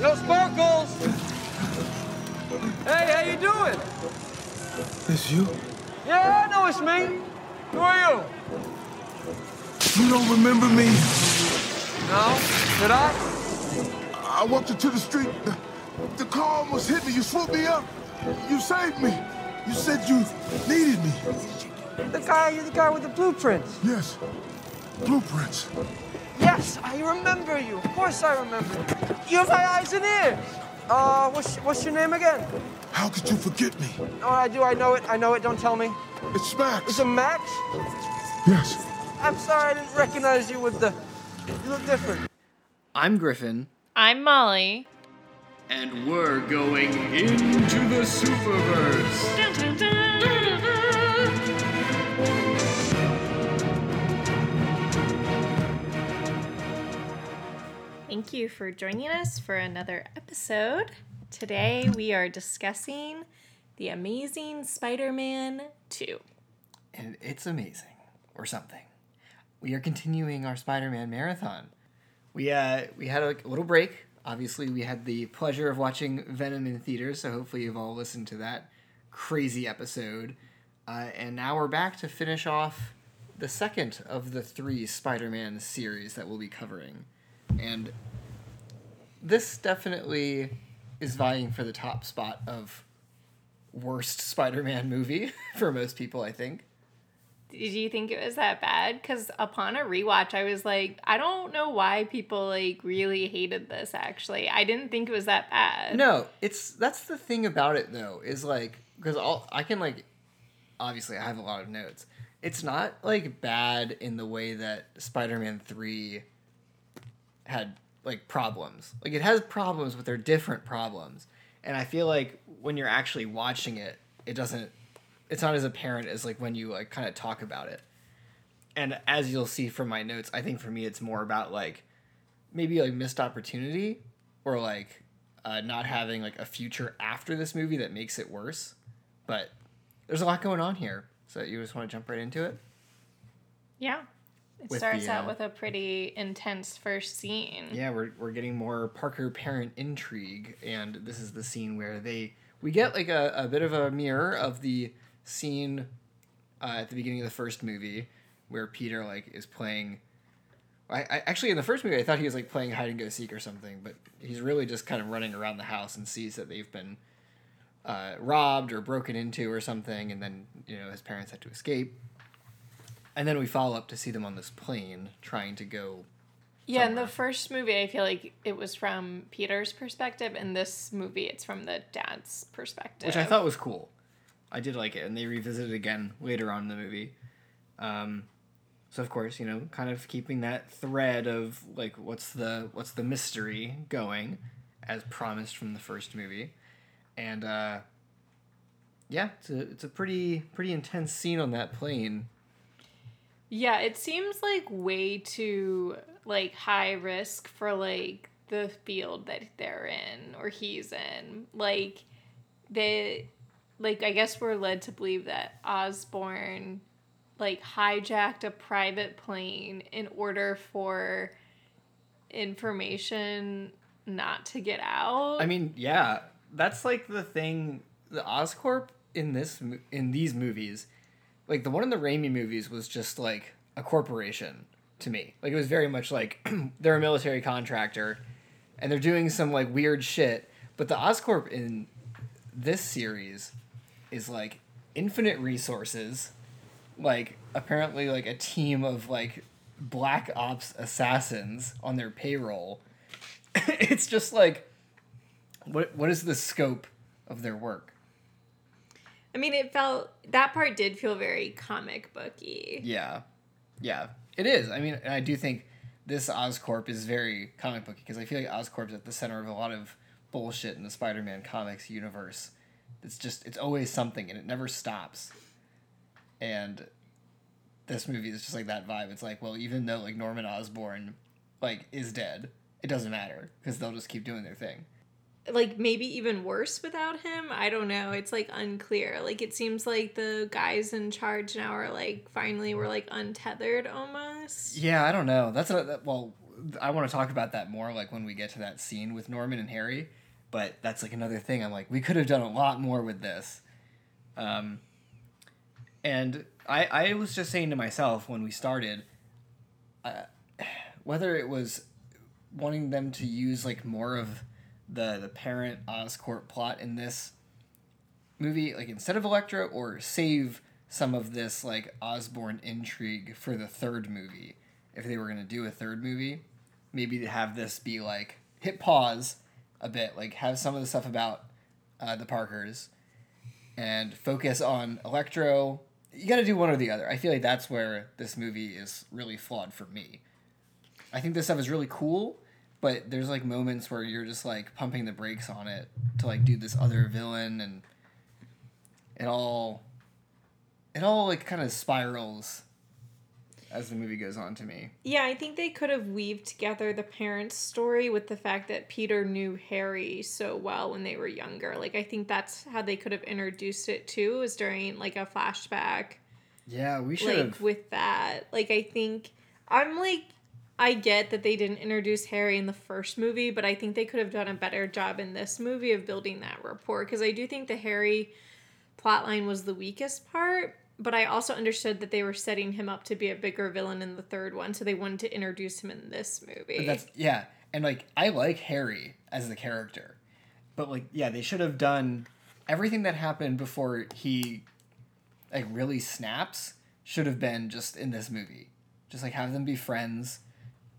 [0.00, 0.96] Yo, Sparkles!
[2.84, 3.80] Hey, how you doing?
[5.08, 5.44] It's you?
[6.06, 7.18] Yeah, I know it's me.
[7.72, 8.22] Who are you?
[10.00, 10.86] You don't remember me?
[12.06, 12.38] No?
[12.78, 13.12] Did I?
[14.22, 15.30] I walked into the street.
[15.44, 15.56] The,
[16.16, 17.12] the car almost hit me.
[17.12, 17.84] You swooped me up.
[18.48, 19.12] You saved me.
[19.66, 20.24] You said you
[20.68, 21.12] needed me.
[22.12, 23.80] The guy, you're the guy with the blueprints.
[23.82, 24.16] Yes.
[25.04, 25.66] Blueprints.
[26.40, 27.78] Yes, I remember you.
[27.78, 28.74] Of course I remember.
[29.28, 30.38] You have my eyes and ears.
[30.88, 32.46] Uh, what's, what's your name again?
[32.92, 33.88] How could you forget me?
[34.22, 34.62] Oh, I do.
[34.62, 35.02] I know it.
[35.08, 35.42] I know it.
[35.42, 35.90] Don't tell me.
[36.34, 36.90] It's Max.
[36.90, 37.42] Is it Max?
[38.46, 38.84] Yes.
[39.20, 40.92] I'm sorry I didn't recognize you with the.
[41.64, 42.28] You look different.
[42.94, 44.86] I'm Griffin, I'm Molly.
[45.70, 49.36] and we're going into the Superverse.
[49.36, 49.98] Dun, dun, dun,
[58.18, 60.90] Thank you for joining us for another episode.
[61.30, 63.22] Today we are discussing
[63.76, 66.18] The Amazing Spider Man 2.
[66.94, 67.94] And it's amazing,
[68.34, 68.82] or something.
[69.60, 71.68] We are continuing our Spider-Man marathon.
[72.34, 74.06] We uh we had a little break.
[74.24, 78.26] Obviously, we had the pleasure of watching Venom in theaters, so hopefully you've all listened
[78.26, 78.68] to that
[79.12, 80.34] crazy episode.
[80.88, 82.94] Uh, and now we're back to finish off
[83.38, 87.04] the second of the three Spider-Man series that we'll be covering.
[87.58, 87.92] And
[89.22, 90.50] this definitely
[91.00, 92.84] is vying for the top spot of
[93.72, 96.64] worst Spider-Man movie for most people, I think.
[97.50, 99.00] Did you think it was that bad?
[99.00, 103.70] Because upon a rewatch, I was like, I don't know why people like really hated
[103.70, 103.92] this.
[103.94, 105.96] Actually, I didn't think it was that bad.
[105.96, 110.04] No, it's that's the thing about it though is like because all I can like
[110.78, 112.04] obviously I have a lot of notes.
[112.42, 116.22] It's not like bad in the way that Spider-Man 3
[117.48, 118.94] had like problems.
[119.04, 121.26] Like it has problems but they're different problems.
[121.64, 124.70] And I feel like when you're actually watching it, it doesn't
[125.28, 127.82] it's not as apparent as like when you like kind of talk about it.
[128.76, 131.82] And as you'll see from my notes, I think for me it's more about like
[132.52, 134.02] maybe like missed opportunity
[134.44, 135.02] or like
[135.44, 138.74] uh, not having like a future after this movie that makes it worse.
[139.26, 139.50] But
[140.06, 141.06] there's a lot going on here.
[141.26, 142.58] So you just want to jump right into it?
[143.78, 144.00] Yeah.
[144.60, 147.66] It starts the, out uh, with a pretty intense first scene.
[147.72, 152.34] Yeah, we're, we're getting more Parker parent intrigue, and this is the scene where they
[152.60, 154.92] we get like a, a bit of a mirror of the
[155.24, 155.86] scene
[156.60, 158.08] uh, at the beginning of the first movie
[158.48, 160.00] where Peter like is playing.
[160.90, 162.98] I, I actually in the first movie I thought he was like playing hide and
[162.98, 166.08] go seek or something, but he's really just kind of running around the house and
[166.08, 166.96] sees that they've been
[167.84, 171.48] uh, robbed or broken into or something, and then you know his parents had to
[171.48, 171.98] escape.
[173.16, 176.04] And then we follow up to see them on this plane trying to go
[176.66, 180.36] Yeah, in the first movie, I feel like it was from Peter's perspective.
[180.36, 183.06] In this movie, it's from the dad's perspective.
[183.08, 183.88] which I thought was cool.
[184.52, 187.12] I did like it, and they revisit it again later on in the movie.
[187.78, 188.24] Um,
[188.90, 192.92] so of course, you know, kind of keeping that thread of like what's the what's
[192.92, 194.38] the mystery going,
[194.86, 196.52] as promised from the first movie,
[197.16, 197.78] and uh,
[199.08, 202.28] yeah, it's a it's a pretty pretty intense scene on that plane.
[203.50, 209.86] Yeah, it seems like way too like high risk for like the field that they're
[209.86, 211.46] in or he's in.
[211.54, 212.04] Like
[212.70, 213.30] they
[213.78, 216.80] like I guess we're led to believe that Osborn
[217.38, 221.30] like hijacked a private plane in order for
[222.30, 223.72] information
[224.06, 225.40] not to get out.
[225.40, 226.20] I mean, yeah,
[226.52, 227.82] that's like the thing.
[228.10, 229.60] The Oscorp in this
[229.92, 230.86] in these movies,
[231.48, 234.66] like the one in the Raimi movies, was just like a corporation
[235.00, 235.34] to me.
[235.42, 236.48] Like it was very much like
[236.80, 238.18] they're a military contractor,
[238.78, 240.50] and they're doing some like weird shit.
[240.76, 241.88] But the Oscorp in
[242.54, 243.52] this series
[244.10, 244.60] is like
[244.94, 246.32] infinite resources,
[246.98, 249.44] like apparently like a team of like
[249.80, 252.80] black ops assassins on their payroll.
[253.54, 254.70] it's just like
[255.64, 256.86] what what is the scope
[257.26, 257.92] of their work?
[259.38, 262.80] I mean, it felt that part did feel very comic booky.
[262.82, 263.20] Yeah.
[263.80, 264.08] Yeah.
[264.36, 264.68] It is.
[264.68, 265.64] I mean, I do think
[266.06, 269.46] this Oscorp is very comic booky because I feel like Oscorp's at the center of
[269.46, 269.94] a lot of
[270.32, 272.50] bullshit in the Spider-Man comics universe.
[273.04, 275.30] It's just it's always something and it never stops.
[276.40, 276.84] And
[277.86, 279.12] this movie is just like that vibe.
[279.12, 281.14] It's like, well, even though like Norman Osborn
[281.62, 282.50] like is dead,
[282.82, 284.84] it doesn't matter because they'll just keep doing their thing.
[285.52, 287.46] Like maybe even worse without him.
[287.50, 288.12] I don't know.
[288.12, 289.20] It's like unclear.
[289.22, 293.86] Like it seems like the guys in charge now are like finally we're like untethered
[293.86, 294.76] almost.
[294.76, 295.50] Yeah, I don't know.
[295.52, 296.34] That's a that, well,
[296.80, 299.28] I want to talk about that more, like when we get to that scene with
[299.28, 300.08] Norman and Harry.
[300.50, 301.62] But that's like another thing.
[301.62, 303.60] I'm like, we could have done a lot more with this.
[304.36, 304.80] Um,
[306.02, 309.02] and I, I was just saying to myself when we started,
[310.04, 310.22] uh,
[311.04, 311.84] whether it was
[312.56, 314.42] wanting them to use like more of
[314.88, 317.32] the the parent Oscorp plot in this
[318.38, 323.68] movie, like instead of Electro, or save some of this like Osborn intrigue for the
[323.68, 324.56] third movie.
[324.94, 326.42] If they were gonna do a third movie,
[326.92, 329.36] maybe have this be like hit pause
[329.80, 331.44] a bit, like have some of the stuff about
[332.00, 332.88] uh, the Parkers,
[333.76, 335.80] and focus on Electro.
[336.12, 337.08] You got to do one or the other.
[337.08, 340.20] I feel like that's where this movie is really flawed for me.
[341.12, 342.38] I think this stuff is really cool,
[342.80, 345.88] but there's like moments where you're just like pumping the brakes on it
[346.18, 347.82] to like do this other villain and
[349.16, 349.82] it all
[350.94, 352.62] it all like kind of spirals
[353.70, 354.90] as the movie goes on to me.
[355.04, 358.88] Yeah, I think they could have weaved together the parents' story with the fact that
[358.88, 361.76] Peter knew Harry so well when they were younger.
[361.78, 365.26] Like I think that's how they could have introduced it too, was during like a
[365.26, 366.12] flashback.
[366.66, 368.44] Yeah, we should Like with that.
[368.52, 369.30] Like I think
[369.68, 370.24] I'm like
[370.78, 374.04] I get that they didn't introduce Harry in the first movie, but I think they
[374.04, 377.32] could have done a better job in this movie of building that rapport because I
[377.32, 378.32] do think the Harry
[379.02, 383.02] plotline was the weakest part, but I also understood that they were setting him up
[383.04, 385.90] to be a bigger villain in the third one, so they wanted to introduce him
[385.90, 386.86] in this movie.
[386.86, 390.16] That's yeah, and like I like Harry as the character,
[390.76, 392.28] but like yeah, they should have done
[392.68, 394.62] everything that happened before he
[395.52, 398.68] like really snaps should have been just in this movie.
[399.08, 400.40] Just like have them be friends,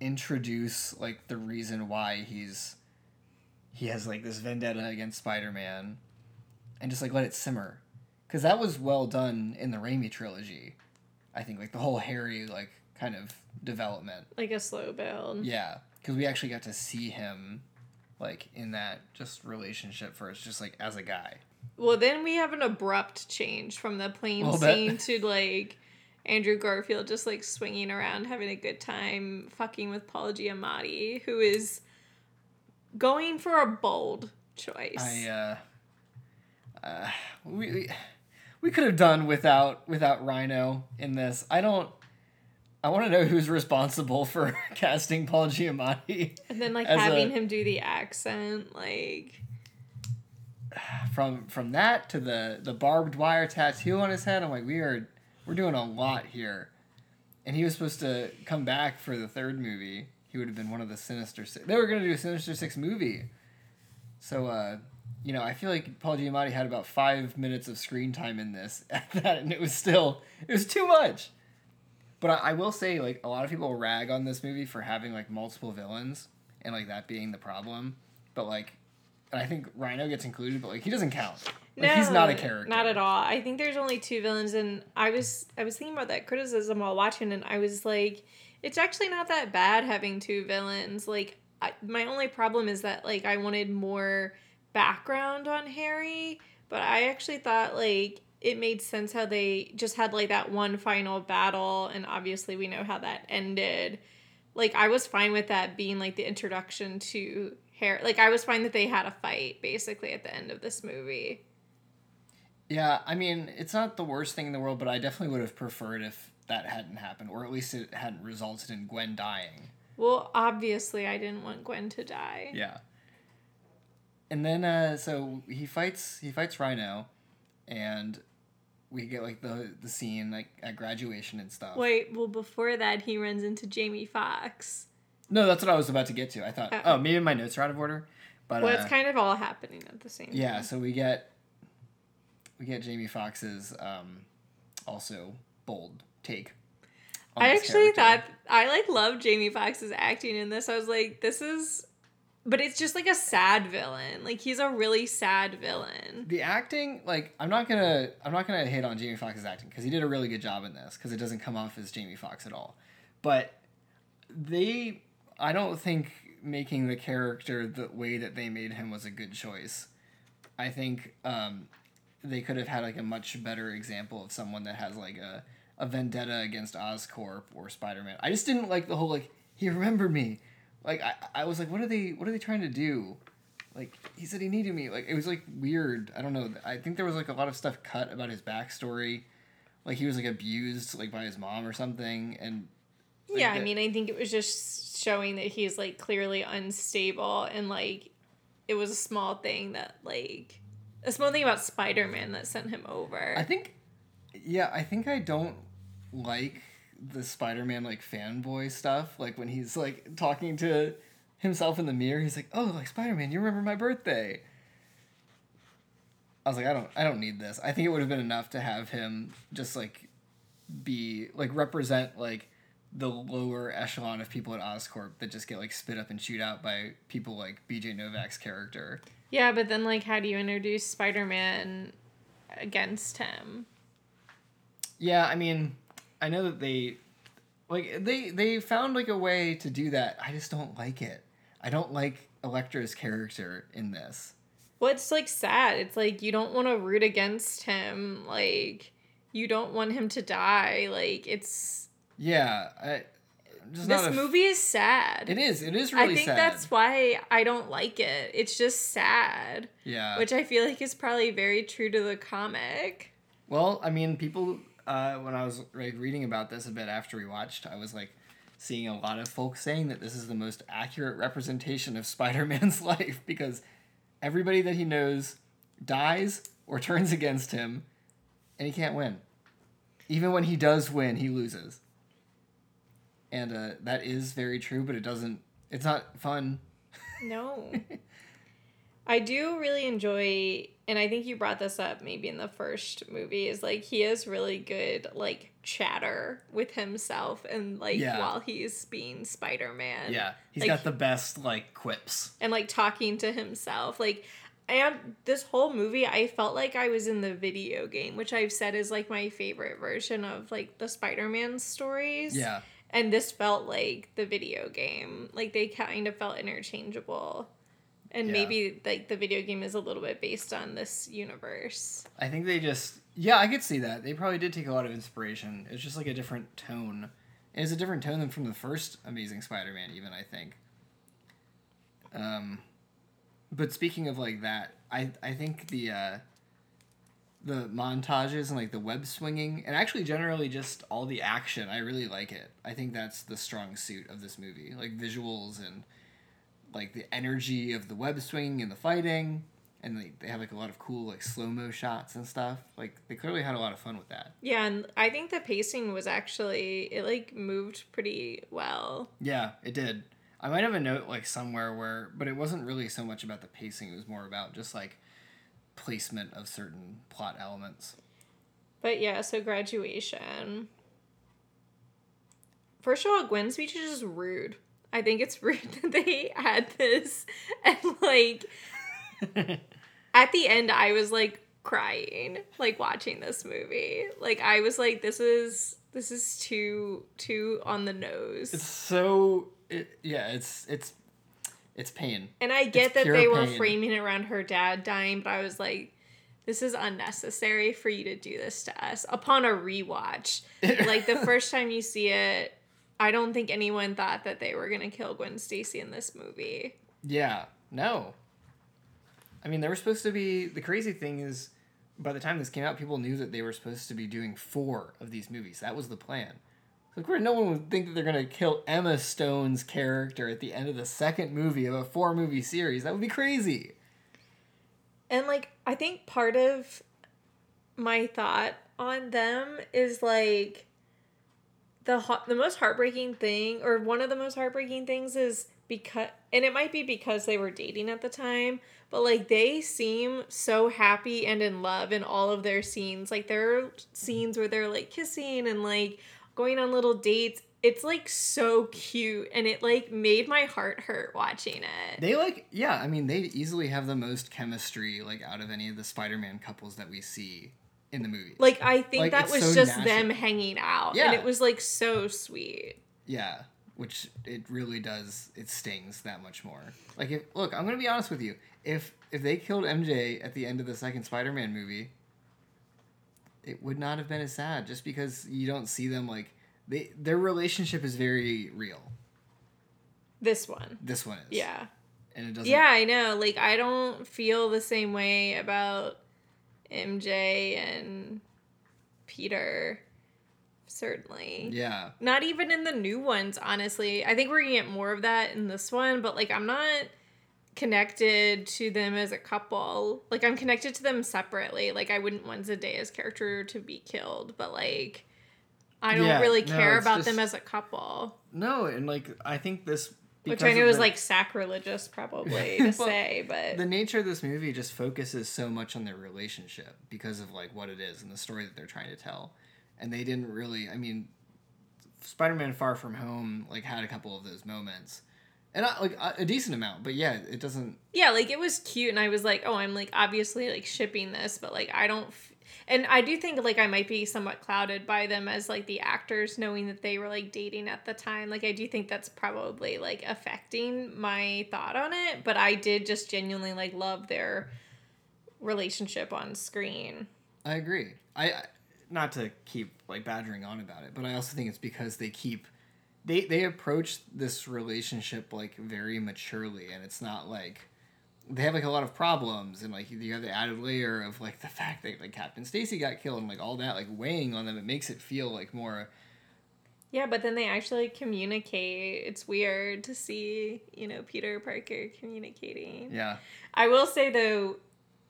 [0.01, 2.75] introduce like the reason why he's
[3.71, 5.97] he has like this vendetta against Spider-Man
[6.81, 7.79] and just like let it simmer.
[8.29, 10.75] Cuz that was well done in the Raimi trilogy.
[11.35, 12.69] I think like the whole Harry like
[12.99, 14.27] kind of development.
[14.37, 15.45] like a slow build.
[15.45, 17.61] Yeah, because we actually got to see him,
[18.19, 21.37] like in that just relationship first, just like as a guy.
[21.77, 24.75] Well, then we have an abrupt change from the plane Little bit.
[24.75, 25.77] scene to like
[26.29, 31.39] Andrew Garfield just like swinging around, having a good time, fucking with Paul Giamatti, who
[31.39, 31.81] is
[32.97, 34.97] going for a bold choice.
[34.99, 37.09] I uh, uh
[37.43, 37.89] we we,
[38.61, 41.45] we could have done without without Rhino in this.
[41.49, 41.89] I don't.
[42.81, 47.33] I want to know who's responsible for casting Paul Giamatti and then like having a-
[47.33, 49.41] him do the accent, like
[51.13, 54.43] from from that to the the barbed wire tattoo on his head.
[54.43, 55.09] I'm like, we are
[55.49, 56.69] we're doing a lot here,
[57.43, 60.07] and he was supposed to come back for the third movie.
[60.29, 61.65] He would have been one of the Sinister Six.
[61.65, 63.23] They were gonna do a Sinister Six movie,
[64.19, 64.77] so uh,
[65.23, 68.51] you know, I feel like Paul Giamatti had about five minutes of screen time in
[68.51, 68.85] this,
[69.23, 71.31] and it was still it was too much.
[72.19, 74.81] But I, I will say, like, a lot of people rag on this movie for
[74.81, 76.27] having like multiple villains
[76.61, 77.95] and like that being the problem.
[78.35, 78.73] But like,
[79.31, 81.37] and I think Rhino gets included, but like he doesn't count.
[81.77, 82.67] Like he's not a character.
[82.67, 83.23] Not at all.
[83.23, 86.79] I think there's only two villains, and I was I was thinking about that criticism
[86.79, 88.25] while watching, and I was like,
[88.63, 91.07] it's actually not that bad having two villains.
[91.07, 94.33] Like, I, my only problem is that like I wanted more
[94.73, 100.13] background on Harry, but I actually thought like it made sense how they just had
[100.13, 103.99] like that one final battle, and obviously we know how that ended.
[104.55, 108.01] Like I was fine with that being like the introduction to Harry.
[108.03, 110.83] Like I was fine that they had a fight basically at the end of this
[110.83, 111.45] movie.
[112.69, 115.41] Yeah, I mean, it's not the worst thing in the world, but I definitely would
[115.41, 119.71] have preferred if that hadn't happened, or at least it hadn't resulted in Gwen dying.
[119.97, 122.51] Well, obviously, I didn't want Gwen to die.
[122.53, 122.77] Yeah.
[124.29, 127.07] And then, uh, so he fights he fights Rhino,
[127.67, 128.21] and
[128.91, 131.75] we get like the the scene like at graduation and stuff.
[131.75, 134.85] Wait, well, before that, he runs into Jamie Foxx.
[135.29, 136.45] No, that's what I was about to get to.
[136.45, 138.07] I thought, Uh, oh, maybe my notes are out of order,
[138.47, 140.53] but Well, uh, it's kind of all happening at the same yeah.
[140.53, 140.63] time.
[140.63, 141.31] So we get
[142.59, 144.25] we get Jamie Foxx's um,
[144.87, 145.33] also
[145.65, 146.53] bold take.
[147.37, 148.01] I actually character.
[148.01, 150.67] thought I like love Jamie Foxx's acting in this.
[150.67, 151.85] I was like, this is,
[152.45, 154.25] but it's just like a sad villain.
[154.25, 156.25] Like he's a really sad villain.
[156.27, 159.83] the acting like i'm not gonna i'm not gonna hate on jamie foxx's acting because
[159.85, 162.15] he did a really good job in this because it doesn't come off as jamie
[162.17, 162.75] foxx at all
[163.21, 163.53] but
[164.29, 165.01] they
[165.39, 166.11] i don't think
[166.43, 169.87] making the character the way that they made him was a good choice.
[170.57, 171.67] I think um,
[172.23, 175.43] they could have had like a much better example of someone that has like a,
[175.77, 178.17] a vendetta against oscorp or spider-man.
[178.21, 180.39] I just didn't like the whole like he remembered me.
[180.83, 183.17] Like I, I was like what are they what are they trying to do?
[183.75, 184.89] Like he said he needed me.
[184.89, 186.11] Like it was like weird.
[186.17, 186.53] I don't know.
[186.65, 189.23] I think there was like a lot of stuff cut about his backstory.
[189.85, 192.67] Like he was like abused like by his mom or something and
[193.29, 197.43] Like, yeah, I mean, I think it was just showing that he's like clearly unstable
[197.43, 198.09] and like
[198.67, 200.59] it was a small thing that like
[201.03, 203.35] a small thing about Spider-Man that sent him over.
[203.37, 203.75] I think,
[204.33, 205.55] yeah, I think I don't
[206.11, 206.61] like
[207.01, 209.19] the Spider-Man like fanboy stuff.
[209.19, 210.93] Like when he's like talking to
[211.37, 214.41] himself in the mirror, he's like, "Oh, like Spider-Man, you remember my birthday."
[216.45, 217.59] I was like, I don't, I don't need this.
[217.63, 220.09] I think it would have been enough to have him just like
[220.83, 222.48] be like represent like
[222.91, 226.41] the lower echelon of people at Oscorp that just get like spit up and shoot
[226.41, 229.01] out by people like BJ Novak's character.
[229.29, 231.93] yeah, but then like how do you introduce Spider-Man
[232.57, 233.65] against him?
[234.97, 235.75] Yeah, I mean,
[236.21, 236.97] I know that they
[237.69, 240.17] like they they found like a way to do that.
[240.25, 241.23] I just don't like it.
[241.61, 244.33] I don't like Electro's character in this.
[244.79, 245.77] Well, it's like sad.
[245.77, 248.25] It's like you don't want to root against him.
[248.25, 248.91] Like
[249.31, 250.87] you don't want him to die.
[250.89, 251.88] Like it's
[252.19, 253.03] Yeah, I
[253.71, 255.29] this not a f- movie is sad.
[255.29, 255.61] It is.
[255.61, 256.37] It is really I think sad.
[256.37, 258.31] that's why I don't like it.
[258.33, 260.17] It's just sad, yeah.
[260.17, 263.11] which I feel like is probably very true to the comic.
[263.47, 264.59] Well, I mean, people.
[264.87, 267.93] Uh, when I was like reading about this a bit after we watched, I was
[267.93, 268.09] like
[268.57, 272.81] seeing a lot of folks saying that this is the most accurate representation of Spider-Man's
[272.93, 273.61] life because
[274.21, 275.35] everybody that he knows
[275.83, 277.83] dies or turns against him,
[278.57, 279.17] and he can't win.
[280.07, 281.81] Even when he does win, he loses.
[283.31, 285.39] And uh, that is very true, but it doesn't.
[285.71, 286.59] It's not fun.
[287.23, 287.71] No.
[289.07, 293.09] I do really enjoy and I think you brought this up maybe in the first
[293.11, 298.19] movie is like he has really good like chatter with himself and like Yeah.
[298.19, 300.13] while he's being Spider-Man.
[300.13, 302.31] Yeah, he's Like- got the best like quips.
[302.39, 304.25] and like talking to himself like
[304.67, 308.51] and this whole movie i felt like i was in the video game which i've
[308.53, 312.61] said is like my favorite version of like the spider-man stories Yeah.
[312.91, 317.47] And this felt like the video game like they kind of felt interchangeable
[318.11, 318.33] and Yeah.
[318.33, 322.45] maybe like the video game is a little bit based on this universe I think
[322.45, 324.01] they just yeah, I could see that.
[324.03, 325.67] They probably did take a lot of inspiration.
[325.69, 327.09] It's just like a different tone.
[327.53, 330.55] And it's a different tone than from the first Amazing Spider-Man even, I think.
[332.13, 332.59] Um
[333.51, 336.17] but speaking of like that, I I think the uh
[337.43, 341.79] the montages and like the web swinging and actually generally just all the action, I
[341.79, 342.51] really like it.
[342.65, 344.73] I think that's the strong suit of this movie.
[344.77, 345.83] Like visuals and
[346.73, 349.43] like the energy of the web swinging and the fighting
[349.81, 352.59] and they, they have like a lot of cool like slow mo shots and stuff
[352.77, 355.39] like they clearly had a lot of fun with that yeah and i think the
[355.39, 360.03] pacing was actually it like moved pretty well yeah it did
[360.41, 363.41] i might have a note like somewhere where but it wasn't really so much about
[363.41, 364.97] the pacing it was more about just like
[365.79, 367.95] placement of certain plot elements
[368.81, 370.67] But yeah, so graduation.
[372.81, 374.55] First of all, Gwen's speech is just rude.
[374.93, 377.25] I think it's rude that they had this
[377.65, 378.45] and like
[380.13, 384.05] at the end I was like crying like watching this movie.
[384.19, 388.53] Like I was like this is this is too too on the nose.
[388.53, 390.93] it's so it, yeah it's it's
[391.79, 395.21] it's pain and I get it's that they were framing it around her dad dying,
[395.21, 395.93] but I was like
[396.45, 400.41] this is unnecessary for you to do this to us upon a rewatch.
[400.63, 402.53] like the first time you see it,
[402.99, 406.75] I don't think anyone thought that they were gonna kill Gwen Stacy in this movie.
[407.03, 408.13] Yeah, no.
[409.45, 410.47] I mean, they were supposed to be.
[410.47, 411.49] The crazy thing is,
[411.97, 414.35] by the time this came out, people knew that they were supposed to be doing
[414.35, 415.59] four of these movies.
[415.59, 416.33] That was the plan.
[417.03, 420.53] Course, no one would think that they're going to kill Emma Stone's character at the
[420.53, 422.83] end of the second movie of a four movie series.
[422.83, 423.73] That would be crazy.
[425.09, 426.83] And like I think part of
[427.77, 430.65] my thought on them is like
[431.85, 436.09] the ho- the most heartbreaking thing or one of the most heartbreaking things is because
[436.31, 438.59] and it might be because they were dating at the time
[438.91, 443.27] but like they seem so happy and in love in all of their scenes like
[443.27, 445.99] there are scenes where they're like kissing and like
[446.39, 451.11] going on little dates it's like so cute and it like made my heart hurt
[451.13, 455.41] watching it They like, yeah, I mean, they easily have the most chemistry, like, out
[455.41, 457.51] of any of the Spider Man couples that we see
[457.91, 458.35] in the movie.
[458.39, 459.85] Like I think Like, that was so just natural.
[459.97, 461.07] them hanging out, Yeah.
[461.07, 462.75] and it was like so sweet.
[463.05, 463.41] Yeah,
[463.75, 465.29] which it really does.
[465.35, 466.63] It stings that much more.
[466.97, 468.35] Like if look, I'm gonna be honest with you.
[468.63, 471.89] If if they killed MJ at the end of the second Spider-Man movie,
[473.49, 474.67] it would not have been as sad.
[474.67, 476.33] Just because you don't see them like
[476.67, 478.81] they their relationship is very real.
[480.21, 481.23] This one, This one is.
[481.37, 481.65] yeah,
[482.15, 482.49] and it doesn't.
[482.49, 483.17] yeah, I know.
[483.19, 485.97] Like I don't feel the same way about
[486.71, 488.19] MJ and
[489.07, 489.79] Peter
[490.67, 491.49] certainly.
[491.51, 491.89] Yeah.
[491.99, 494.05] Not even in the new ones, honestly.
[494.05, 496.67] I think we're gonna get more of that in this one, but like I'm not
[497.59, 500.03] connected to them as a couple.
[500.09, 501.71] Like I'm connected to them separately.
[501.71, 505.05] Like I wouldn't want Zendaya's character to be killed, but like
[505.81, 508.17] I don't Yeah, really care it's about just- them as a couple.
[508.33, 512.71] No, and like I think this Which I know is like sacrilegious probably to Well,
[512.87, 517.19] say, but the nature of this movie just focuses so much on their relationship because
[517.19, 519.33] of like what it is and the story that they're trying to tell
[519.79, 521.07] and they didn't really i mean
[522.01, 525.01] spider-man far from home like had a couple of those moments
[525.53, 528.59] and I, like a, a decent amount but yeah it doesn't yeah, like it was
[528.59, 531.87] cute, and I was like, oh, I'm like obviously like shipping this, but like I
[531.87, 532.07] don't.
[532.07, 532.33] F-
[532.67, 535.79] and I do think like I might be somewhat clouded by them as like the
[535.79, 538.29] actors knowing that they were like dating at the time.
[538.29, 542.85] Like I do think that's probably like affecting my thought on it, but I did
[542.85, 544.51] just genuinely like love their
[545.39, 547.07] relationship on screen.
[547.45, 548.43] i agree I, I
[548.89, 552.09] not to keep like badgering on about it but i also think it's because they
[552.09, 552.45] keep
[553.05, 557.61] they they approach this relationship like very maturely and it's not like
[558.29, 561.19] they have like a lot of problems and like you have the added layer of
[561.19, 564.35] like the fact that like Captain Stacy got killed and like all that like weighing
[564.35, 565.89] on them it makes it feel like more
[566.91, 569.05] Yeah, but then they actually communicate.
[569.05, 572.89] It's weird to see, you know, Peter Parker communicating.
[572.91, 573.17] yeah
[573.53, 574.57] I will say though,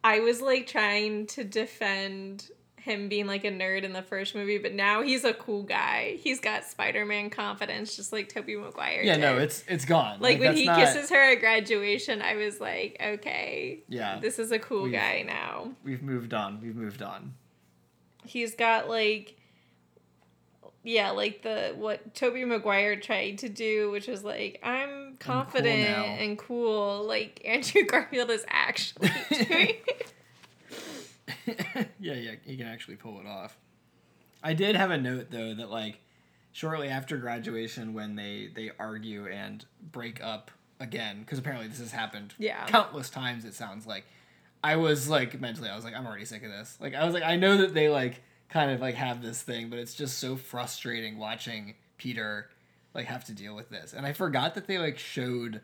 [0.04, 2.50] I was like trying to defend
[2.82, 6.18] him being like a nerd in the first movie, but now he's a cool guy.
[6.20, 9.02] He's got Spider-Man confidence, just like Tobey Maguire.
[9.04, 12.60] yeah no it's it's gone like, when he not- kisses her at graduation, I was
[12.60, 15.72] like, okay, yeah this is a cool We've- guy now.
[15.84, 17.34] we've moved on we've moved on
[18.26, 19.36] He's got like.
[20.84, 26.04] Yeah, like the what Tobey Maguire tried to do, which was like, I'm confident now.
[26.06, 27.04] and cool.
[27.06, 29.76] Like Andrew Garfield is actually doing.
[32.00, 33.58] yeah, yeah, he can actually pull it off.
[34.44, 36.00] I did have a note though that like
[36.52, 41.92] shortly after graduation when they they argue and break up again because apparently this has
[41.92, 42.66] happened Yeah.
[42.66, 44.06] countless times it sounds like
[44.64, 46.78] I was like mentally I was like I'm already sick of this.
[46.80, 49.70] Like I was like I know that they like kind of like have this thing
[49.70, 52.50] but it's just so frustrating watching Peter
[52.94, 53.94] like have to deal with this.
[53.94, 55.62] And I forgot that they like showed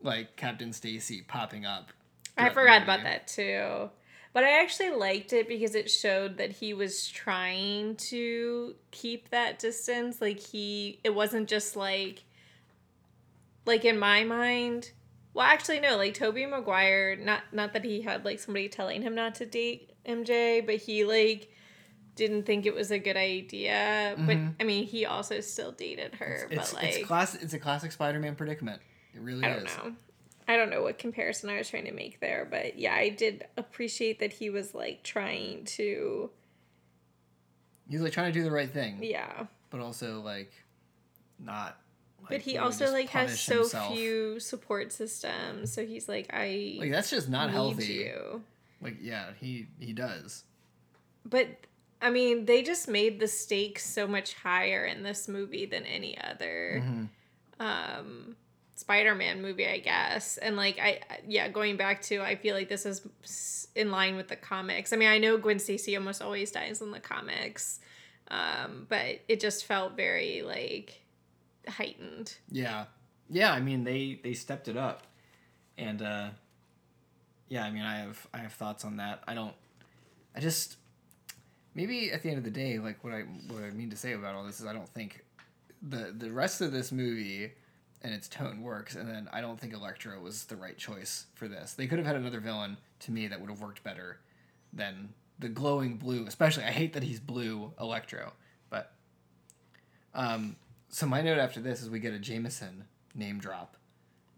[0.00, 1.90] like Captain Stacy popping up.
[2.38, 3.90] I forgot about that too.
[4.32, 9.58] But I actually liked it because it showed that he was trying to keep that
[9.58, 10.20] distance.
[10.20, 12.24] Like he it wasn't just like
[13.66, 14.92] like in my mind
[15.34, 19.14] well actually no, like Tobey Maguire, not not that he had like somebody telling him
[19.14, 21.50] not to date MJ, but he like
[22.14, 24.14] didn't think it was a good idea.
[24.18, 26.44] But I mean he also still dated her.
[26.44, 26.58] Mm-hmm.
[26.58, 28.80] It's but like it's class it's a classic Spider-Man predicament.
[29.14, 29.76] It really I don't is.
[29.76, 29.92] know.
[30.48, 33.46] I don't know what comparison I was trying to make there, but yeah, I did
[33.56, 36.30] appreciate that he was like trying to,
[37.88, 39.46] He's like trying to do the right thing, yeah.
[39.70, 40.52] but also like
[41.38, 41.78] not.
[42.22, 43.92] Like, But he also like has so himself.
[43.92, 47.84] few support systems, so he's like, I Like that's just not healthy.
[47.94, 48.42] you.
[48.80, 50.44] Like yeah, he he does.
[51.24, 51.48] But
[52.00, 56.16] I mean, they just made the stakes so much higher in this movie than any
[56.20, 57.04] other Mm-hmm.
[57.64, 58.36] um
[58.82, 60.38] Spider-Man movie, I guess.
[60.38, 64.28] And like I yeah, going back to I feel like this is in line with
[64.28, 64.92] the comics.
[64.92, 67.80] I mean, I know Gwen Stacy almost always dies in the comics.
[68.28, 71.02] Um, but it just felt very like
[71.68, 72.34] heightened.
[72.50, 72.86] Yeah,
[73.30, 73.52] yeah.
[73.52, 75.04] I mean they they stepped it up,
[75.78, 76.28] and uh,
[77.48, 77.64] yeah.
[77.64, 79.22] I mean I have I have thoughts on that.
[79.28, 79.54] I don't.
[80.34, 80.76] I just
[81.74, 84.12] maybe at the end of the day, like what I what I mean to say
[84.12, 85.24] about all this is I don't think
[85.82, 87.52] the the rest of this movie
[88.02, 91.48] and its tone works, and then I don't think Electro was the right choice for
[91.48, 91.74] this.
[91.74, 94.18] They could have had another villain to me that would have worked better
[94.72, 96.26] than the glowing blue.
[96.26, 98.32] Especially, I hate that he's blue Electro,
[98.70, 98.92] but
[100.14, 100.56] um.
[100.88, 102.84] So my note after this is we get a Jameson
[103.14, 103.78] name drop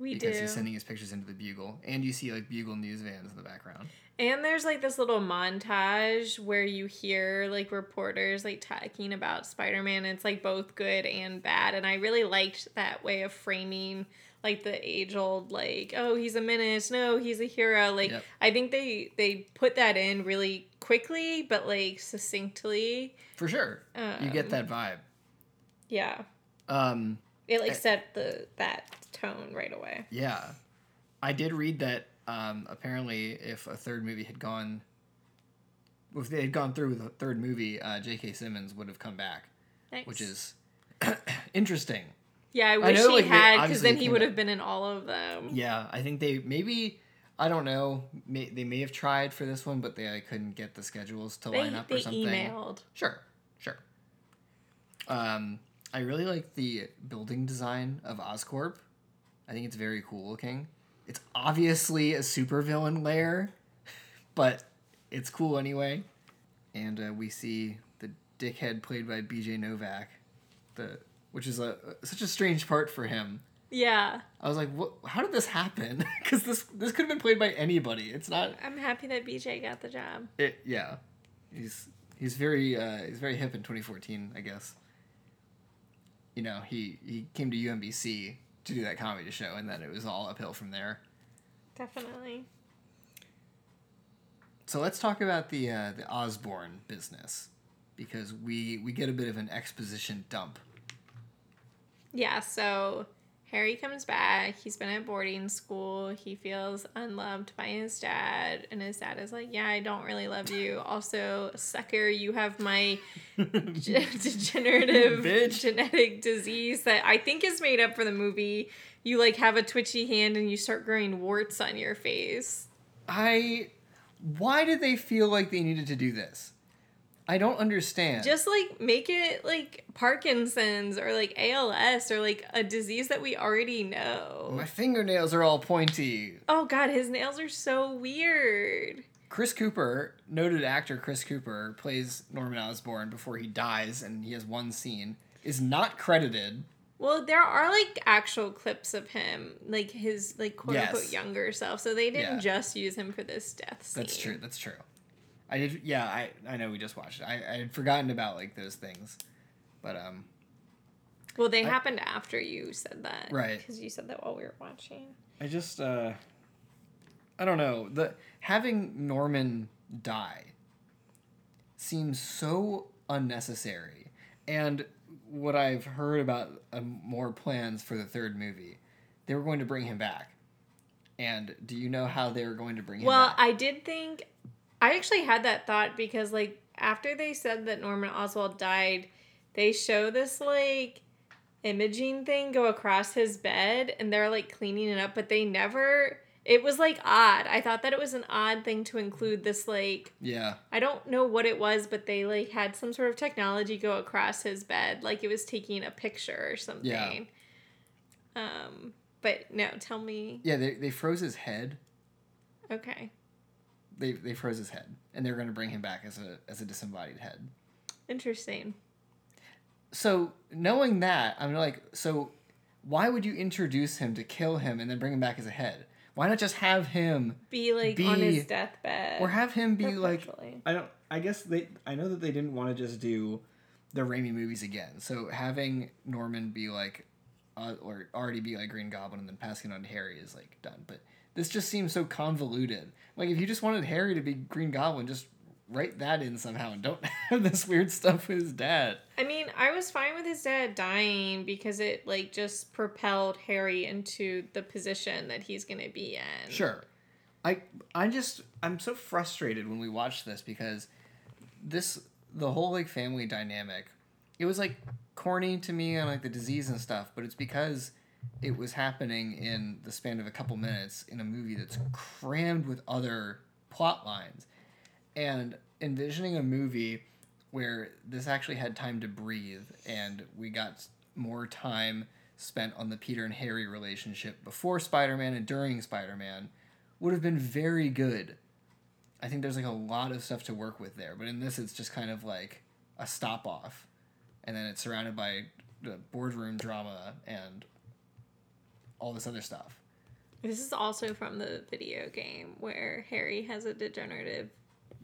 [0.05, 0.41] We because do.
[0.43, 3.37] he's sending his pictures into the Bugle, and you see like Bugle news vans in
[3.37, 3.89] the background.
[4.19, 10.05] And there's like this little montage where you hear like reporters like talking about Spider-Man.
[10.05, 11.75] It's like both good and bad.
[11.75, 14.07] And I really liked that way of framing
[14.45, 16.91] like the age old like, oh, he's a menace.
[16.93, 17.93] No, he's a hero.
[17.93, 18.25] Like Yep.
[18.41, 23.17] I think they they put that in really quickly but like succinctly.
[23.37, 23.83] For sure,
[24.21, 24.99] you get Um, that vibe.
[25.89, 26.23] Yeah.
[26.69, 30.07] Um, It like I- set the that tone right away.
[30.11, 30.53] yeah,
[31.23, 32.09] I did read that.
[32.27, 34.81] Um, apparently, if a third movie had gone,
[36.17, 38.33] if they had gone through with a third movie, uh, J.K.
[38.33, 39.49] Simmons would have come back,
[39.93, 40.07] Nice.
[40.07, 40.55] which is
[41.55, 42.05] interesting.
[42.55, 44.85] Yeah, I wish know, he like, had because then he would have been in all
[44.85, 45.51] of them.
[45.53, 47.01] Yeah, I think they maybe.
[47.37, 48.05] I don't know.
[48.29, 51.37] May, they may have tried for this one, but they uh, couldn't get the schedules
[51.39, 52.27] to They, line up they or something.
[52.27, 52.79] emailed.
[52.95, 53.19] Sure,
[53.59, 53.79] sure.
[55.09, 55.59] Um,
[55.95, 58.79] I really like the building design of Oscorp.
[59.49, 60.67] I think it's very cool looking.
[61.07, 63.51] It's obviously a supervillain lair,
[64.35, 64.65] but
[65.13, 66.03] it's cool anyway.
[66.75, 69.59] And uh, we see the dickhead played by B.J.
[69.59, 70.11] Novak,
[70.75, 70.99] the
[71.31, 73.41] which is a such a strange part for him.
[73.71, 74.21] Yeah.
[74.41, 74.95] I was like, what?
[75.07, 76.05] How did this happen?
[76.25, 78.11] Because this this could have been played by anybody.
[78.11, 78.55] It's not.
[78.65, 80.27] I'm happy that BJ got the job.
[80.39, 80.97] It yeah,
[81.53, 84.75] he's he's very uh, he's very hip in 2014, I guess.
[86.35, 89.91] You know, he he came to UMBC to do that comedy show, and then it
[89.91, 91.01] was all uphill from there.
[91.77, 92.45] Definitely.
[94.67, 97.49] So let's talk about the uh, the Osborn business,
[97.97, 100.59] because we we get a bit of an exposition dump.
[102.13, 103.07] Yeah, so
[103.55, 104.57] Harry comes back.
[104.59, 106.09] He's been at boarding school.
[106.09, 108.67] He feels unloved by his dad.
[108.73, 110.81] And his dad is like, Yeah, I don't really love you.
[110.85, 112.99] Also, sucker, you have my
[113.39, 115.61] ge- degenerative Bitch.
[115.61, 118.71] genetic disease that I think is made up for the movie.
[119.05, 122.67] You like have a twitchy hand and you start growing warts on your face.
[123.09, 123.69] I
[124.37, 126.54] why did they feel like they needed to do this?
[127.27, 128.25] I don't understand.
[128.25, 133.37] Just like make it like Parkinson's or like ALS or like a disease that we
[133.37, 134.53] already know.
[134.55, 136.35] my fingernails are all pointy.
[136.49, 139.05] Oh god, his nails are so weird.
[139.31, 144.45] Chris Cooper, noted actor Chris Cooper, plays Norman Osborn before he dies, and he has
[144.45, 145.17] one scene.
[145.43, 146.63] Is not credited.
[146.99, 151.13] Well, there are like actual clips of him, like his like quote unquote Yes.
[151.13, 151.81] younger self.
[151.81, 152.41] So they didn't Yeah.
[152.41, 154.03] just use him for this death scene.
[154.03, 154.39] That's true.
[154.41, 154.73] That's true.
[155.51, 155.81] I did.
[155.85, 157.25] Yeah, I I know we just watched it.
[157.25, 159.19] I I had forgotten about like those things,
[159.83, 160.25] but um,
[161.37, 163.59] Well, they I- happened after you said that, Right.
[163.59, 165.15] Because you said that while we were watching.
[165.41, 166.13] I just uh,
[167.39, 169.69] I don't know the having Norman
[170.03, 170.45] die
[171.77, 174.07] seems so unnecessary,
[174.49, 174.85] and
[175.31, 178.79] what I've heard about uh, more plans for the third movie,
[179.27, 180.31] they were going to bring him back.
[181.19, 183.37] And do you know how they were going to bring him Well, back?
[183.39, 184.27] I did think
[184.85, 189.09] I actually had that thought because like after they said that Norman Oswald died,
[189.55, 191.01] they show this like
[191.63, 196.19] imaging thing go across his bed and they're like cleaning it up, but they never
[196.45, 197.47] it was like odd.
[197.47, 200.57] I thought that it was an odd thing to include this like yeah.
[200.71, 203.97] I don't know what it was, but they like had some sort of technology go
[203.97, 206.91] across his bed like it was taking a picture or something.
[206.91, 207.21] Yeah.
[208.37, 208.93] Um
[209.23, 210.43] but no, tell me.
[210.45, 211.79] Yeah, they, they froze his head.
[212.71, 213.11] Okay.
[213.97, 216.61] They, they froze his head, and they're going to bring him back as a as
[216.61, 217.49] a disembodied head.
[218.09, 218.75] Interesting.
[219.93, 222.33] So knowing that, I'm like, so
[222.83, 225.51] why would you introduce him to kill him and then bring him back as a
[225.51, 225.87] head?
[226.15, 229.21] Why not just have him, be like on his deathbed.
[229.21, 230.29] or have him be like?
[230.65, 230.87] I don't.
[231.11, 231.69] I guess they.
[231.87, 233.41] I know that they didn't want to just do
[233.95, 235.01] the Raimi movies again.
[235.01, 237.07] So having Norman be like,
[237.57, 240.35] uh, or already be like Green Goblin and then passing it on to Harry is
[240.35, 240.85] like done.
[240.87, 241.01] But
[241.35, 242.93] this just seems so convoluted.
[243.17, 245.27] Like if you just wanted Harry to be Green Goblin, just
[245.69, 248.99] write that in somehow and don't have this weird stuff with his dad.
[249.19, 253.87] I mean, I was fine with his dad dying because it like just propelled Harry
[253.87, 256.51] into the position that he's gonna be in.
[256.51, 256.85] Sure.
[257.45, 257.59] I
[257.95, 260.89] I just I'm so frustrated when we watch this because
[261.63, 262.01] this
[262.33, 263.87] the whole like family dynamic
[264.39, 264.77] it was like
[265.15, 267.93] corny to me on like the disease and stuff, but it's because
[268.43, 272.67] it was happening in the span of a couple minutes in a movie that's crammed
[272.67, 274.47] with other plot lines.
[275.17, 277.03] And envisioning a movie
[277.51, 280.85] where this actually had time to breathe and we got
[281.15, 282.07] more time
[282.37, 286.49] spent on the Peter and Harry relationship before Spider-Man and during Spider-Man
[287.01, 288.37] would have been very good.
[289.23, 291.59] I think there's like a lot of stuff to work with there, but in this
[291.59, 292.63] it's just kind of like
[292.99, 293.87] a stop off.
[294.43, 295.45] And then it's surrounded by
[295.81, 297.65] the boardroom drama and
[299.05, 299.79] all this other stuff.
[300.41, 304.49] This is also from the video game where Harry has a degenerative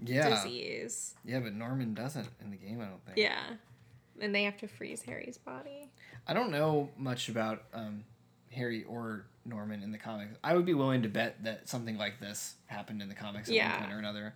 [0.02, 0.30] Yeah.
[0.30, 1.14] disease.
[1.22, 3.18] Yeah, but Norman doesn't in the game, I don't think.
[3.18, 3.42] Yeah.
[4.20, 5.90] And they have to freeze Harry's body.
[6.26, 8.04] I don't know much about um,
[8.52, 10.38] Harry or Norman in the comics.
[10.42, 13.54] I would be willing to bet that something like this happened in the comics at
[13.54, 13.70] Yeah.
[13.72, 14.34] one point or another.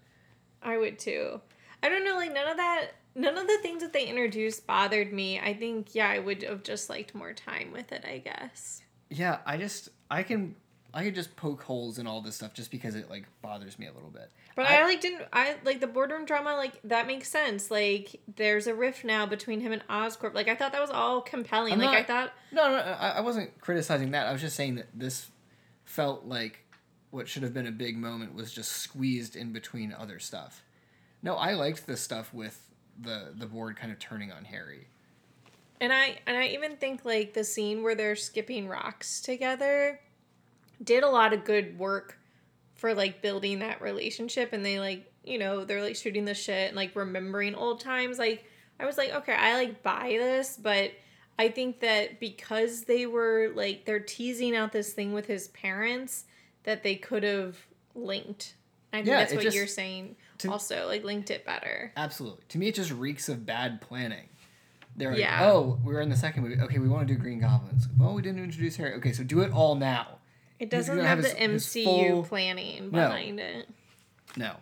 [0.62, 1.40] I would too.
[1.82, 5.12] I don't know, like none of that none of the things that they introduced bothered
[5.12, 5.38] me.
[5.38, 8.82] I think yeah, I would have just liked more time with it, I guess.
[9.14, 10.56] Yeah, I just I can
[10.92, 13.86] I could just poke holes in all this stuff just because it like bothers me
[13.86, 14.30] a little bit.
[14.54, 17.70] But I, like didn't I like the boardroom drama like that makes sense.
[17.70, 20.34] Like there's a rift now between him and Oscorp.
[20.34, 21.72] Like I thought that was all compelling.
[21.72, 24.26] I'm like I not- thought No, no, I, I wasn't criticizing that.
[24.26, 25.30] I was just saying that this
[25.84, 26.64] felt like
[27.10, 30.62] what should have been a big moment was just squeezed in between other stuff.
[31.22, 32.60] No, I liked the stuff with
[33.00, 34.86] the the board kind of turning on Harry.
[35.84, 40.00] And I and I even think like the scene where they're skipping rocks together
[40.82, 42.18] did a lot of good work
[42.74, 46.68] for like building that relationship and they like, you know, they're like shooting the shit
[46.68, 48.18] and like remembering old times.
[48.18, 48.46] Like
[48.80, 50.92] I was like, okay, I like buy this, but
[51.38, 56.24] I think that because they were like they're teasing out this thing with his parents
[56.62, 57.58] that they could have
[57.94, 58.54] linked.
[58.90, 60.16] I think Yeah, that's what just- you're saying.
[60.38, 61.92] to- also, like linked it better.
[61.94, 62.42] Absolutely.
[62.48, 64.28] To me, it just reeks of bad planning.
[64.96, 65.50] They're like, Yeah.
[65.50, 66.60] oh, we're in the second movie.
[66.60, 67.88] Okay, we want to do Green Goblins.
[67.98, 68.94] Well, we didn't introduce Harry.
[68.94, 70.18] Okay, so do it all now.
[70.60, 73.08] It doesn't have, have the his- his MCU full- planning No.
[73.08, 73.68] behind it.
[74.36, 74.56] No.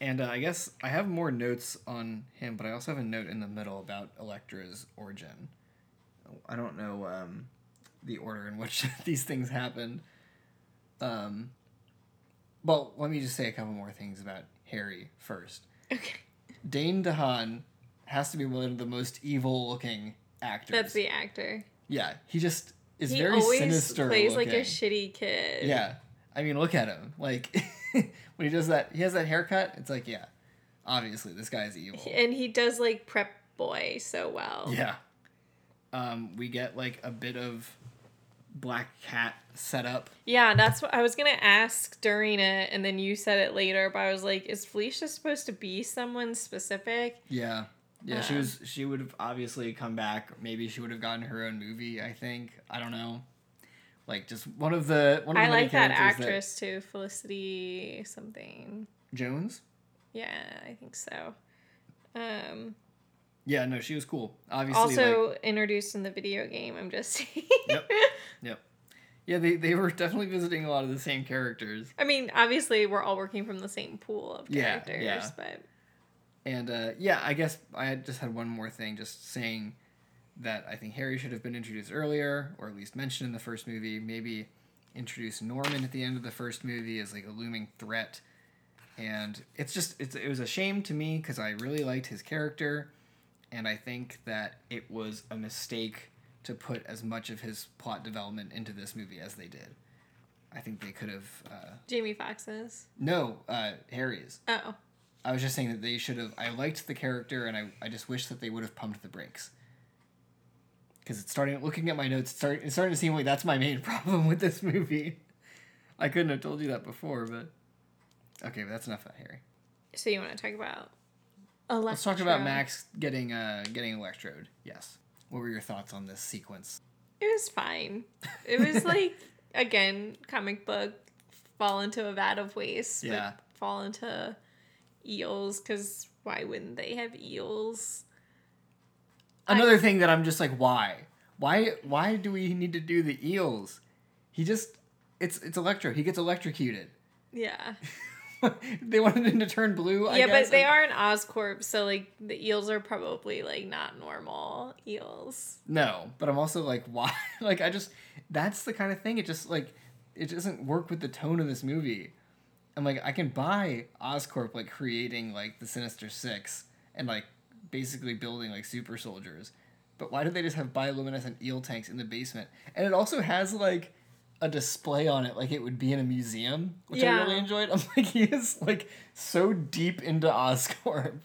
[0.00, 3.04] And uh, I guess I have more notes on him, but I also have a
[3.06, 5.48] note in the middle about Electro's origin.
[6.46, 7.46] I don't know um,
[8.02, 10.00] the order in which these things happened.
[11.00, 11.50] Um,
[12.64, 15.66] well, let me just say a couple more things about Harry first.
[15.92, 16.16] Okay.
[16.68, 17.60] Dane DeHaan
[18.14, 20.70] has to be one of the most evil looking actors.
[20.70, 21.64] That's the actor.
[21.88, 24.08] Yeah, he just is he very always sinister.
[24.08, 25.66] plays like a shitty kid.
[25.66, 25.96] Yeah,
[26.34, 27.12] I mean, look at him.
[27.18, 27.54] Like
[27.92, 29.74] when he does that, he has that haircut.
[29.76, 30.26] It's like, yeah,
[30.86, 32.00] obviously this guy's evil.
[32.12, 34.72] And he does like prep boy so well.
[34.72, 34.94] Yeah.
[35.92, 37.68] Um, we get like a bit of
[38.54, 40.08] Black Cat setup.
[40.24, 43.90] Yeah, that's what I was gonna ask during it, and then you said it later.
[43.92, 47.22] But I was like, is Felicia supposed to be someone specific?
[47.28, 47.64] Yeah.
[48.04, 48.38] Yeah, she Uh.
[48.38, 48.60] was.
[48.64, 50.40] She would have obviously come back.
[50.42, 52.02] Maybe she would have gotten her own movie.
[52.02, 52.52] I think.
[52.68, 53.22] I don't know.
[54.06, 58.86] Like just one of the one of the I like that actress too, Felicity something.
[59.14, 59.62] Jones.
[60.12, 60.34] Yeah,
[60.68, 61.34] I think so.
[62.14, 62.74] Um,
[63.46, 64.36] Yeah, no, she was cool.
[64.50, 66.76] Obviously, also like, introduced in the video game.
[66.76, 67.46] I'm just saying.
[67.68, 67.90] Yep.
[68.42, 68.60] yep.
[69.26, 71.88] Yeah, they, they were definitely visiting a lot of the same characters.
[71.98, 75.30] I mean, obviously, we're all working from the same pool of Yeah, characters, yeah.
[75.36, 75.62] but
[76.46, 79.74] And uh, yeah, I guess I just had one more thing, just saying
[80.38, 83.38] that I think Harry should have been introduced earlier, or at least mentioned in the
[83.38, 83.98] first movie.
[83.98, 84.48] Maybe
[84.94, 88.20] introduce Norman at the end of the first movie as like a looming threat.
[88.96, 92.22] And it's just it's it was a shame to me because I really liked his
[92.22, 92.92] character,
[93.50, 96.10] and I think that it was a mistake
[96.44, 99.74] to put as much of his plot development into this movie as they did.
[100.52, 102.86] I think they could have uh, Jamie Foxx's.
[102.98, 104.38] no uh, Harry's.
[104.46, 104.74] Oh,
[105.24, 106.34] I was just saying that they should have.
[106.36, 109.08] I liked the character, and I, I just wish that they would have pumped the
[109.08, 109.50] brakes.
[111.00, 111.60] Because it's starting.
[111.62, 114.26] Looking at my notes, it's, start, it's starting to seem like that's my main problem
[114.26, 115.18] with this movie.
[115.98, 117.50] I couldn't have told you that before, but
[118.46, 119.40] okay, but that's enough about Harry.
[119.94, 120.90] so you want to talk about?
[121.70, 124.48] Let's talk about Max getting uh getting electrode.
[124.64, 124.98] Yes.
[125.30, 126.82] What were your thoughts on this sequence?
[127.20, 128.04] It was fine.
[128.44, 129.16] It was like
[129.54, 130.92] again comic book
[131.58, 133.02] fall into a vat of waste.
[133.02, 133.32] Yeah.
[133.54, 134.36] fall into
[135.06, 138.04] eels because why wouldn't they have eels?
[139.46, 141.06] Another thing that I'm just like, why?
[141.38, 141.74] Why?
[141.82, 143.80] Why do we need to do the eels?
[144.30, 144.76] He just,
[145.20, 145.92] it's it's electro.
[145.92, 146.88] He gets electrocuted.
[147.32, 147.74] Yeah.
[148.82, 150.08] they wanted him to turn blue.
[150.08, 150.46] I yeah, guess.
[150.46, 155.58] but they are an Oscorp, so like the eels are probably like not normal eels.
[155.66, 157.12] No, but I'm also like, why?
[157.40, 157.90] like, I just
[158.30, 159.18] that's the kind of thing.
[159.18, 159.74] It just like
[160.14, 162.12] it doesn't work with the tone of this movie.
[162.76, 167.24] I'm like, I can buy Oscorp like creating like the Sinister Six and like
[167.70, 169.52] basically building like super soldiers,
[169.98, 172.48] but why do they just have bioluminescent eel tanks in the basement?
[172.74, 173.92] And it also has like
[174.40, 177.70] a display on it, like it would be in a museum, which I really enjoyed.
[177.72, 181.18] I'm like, he is like so deep into Oscorp.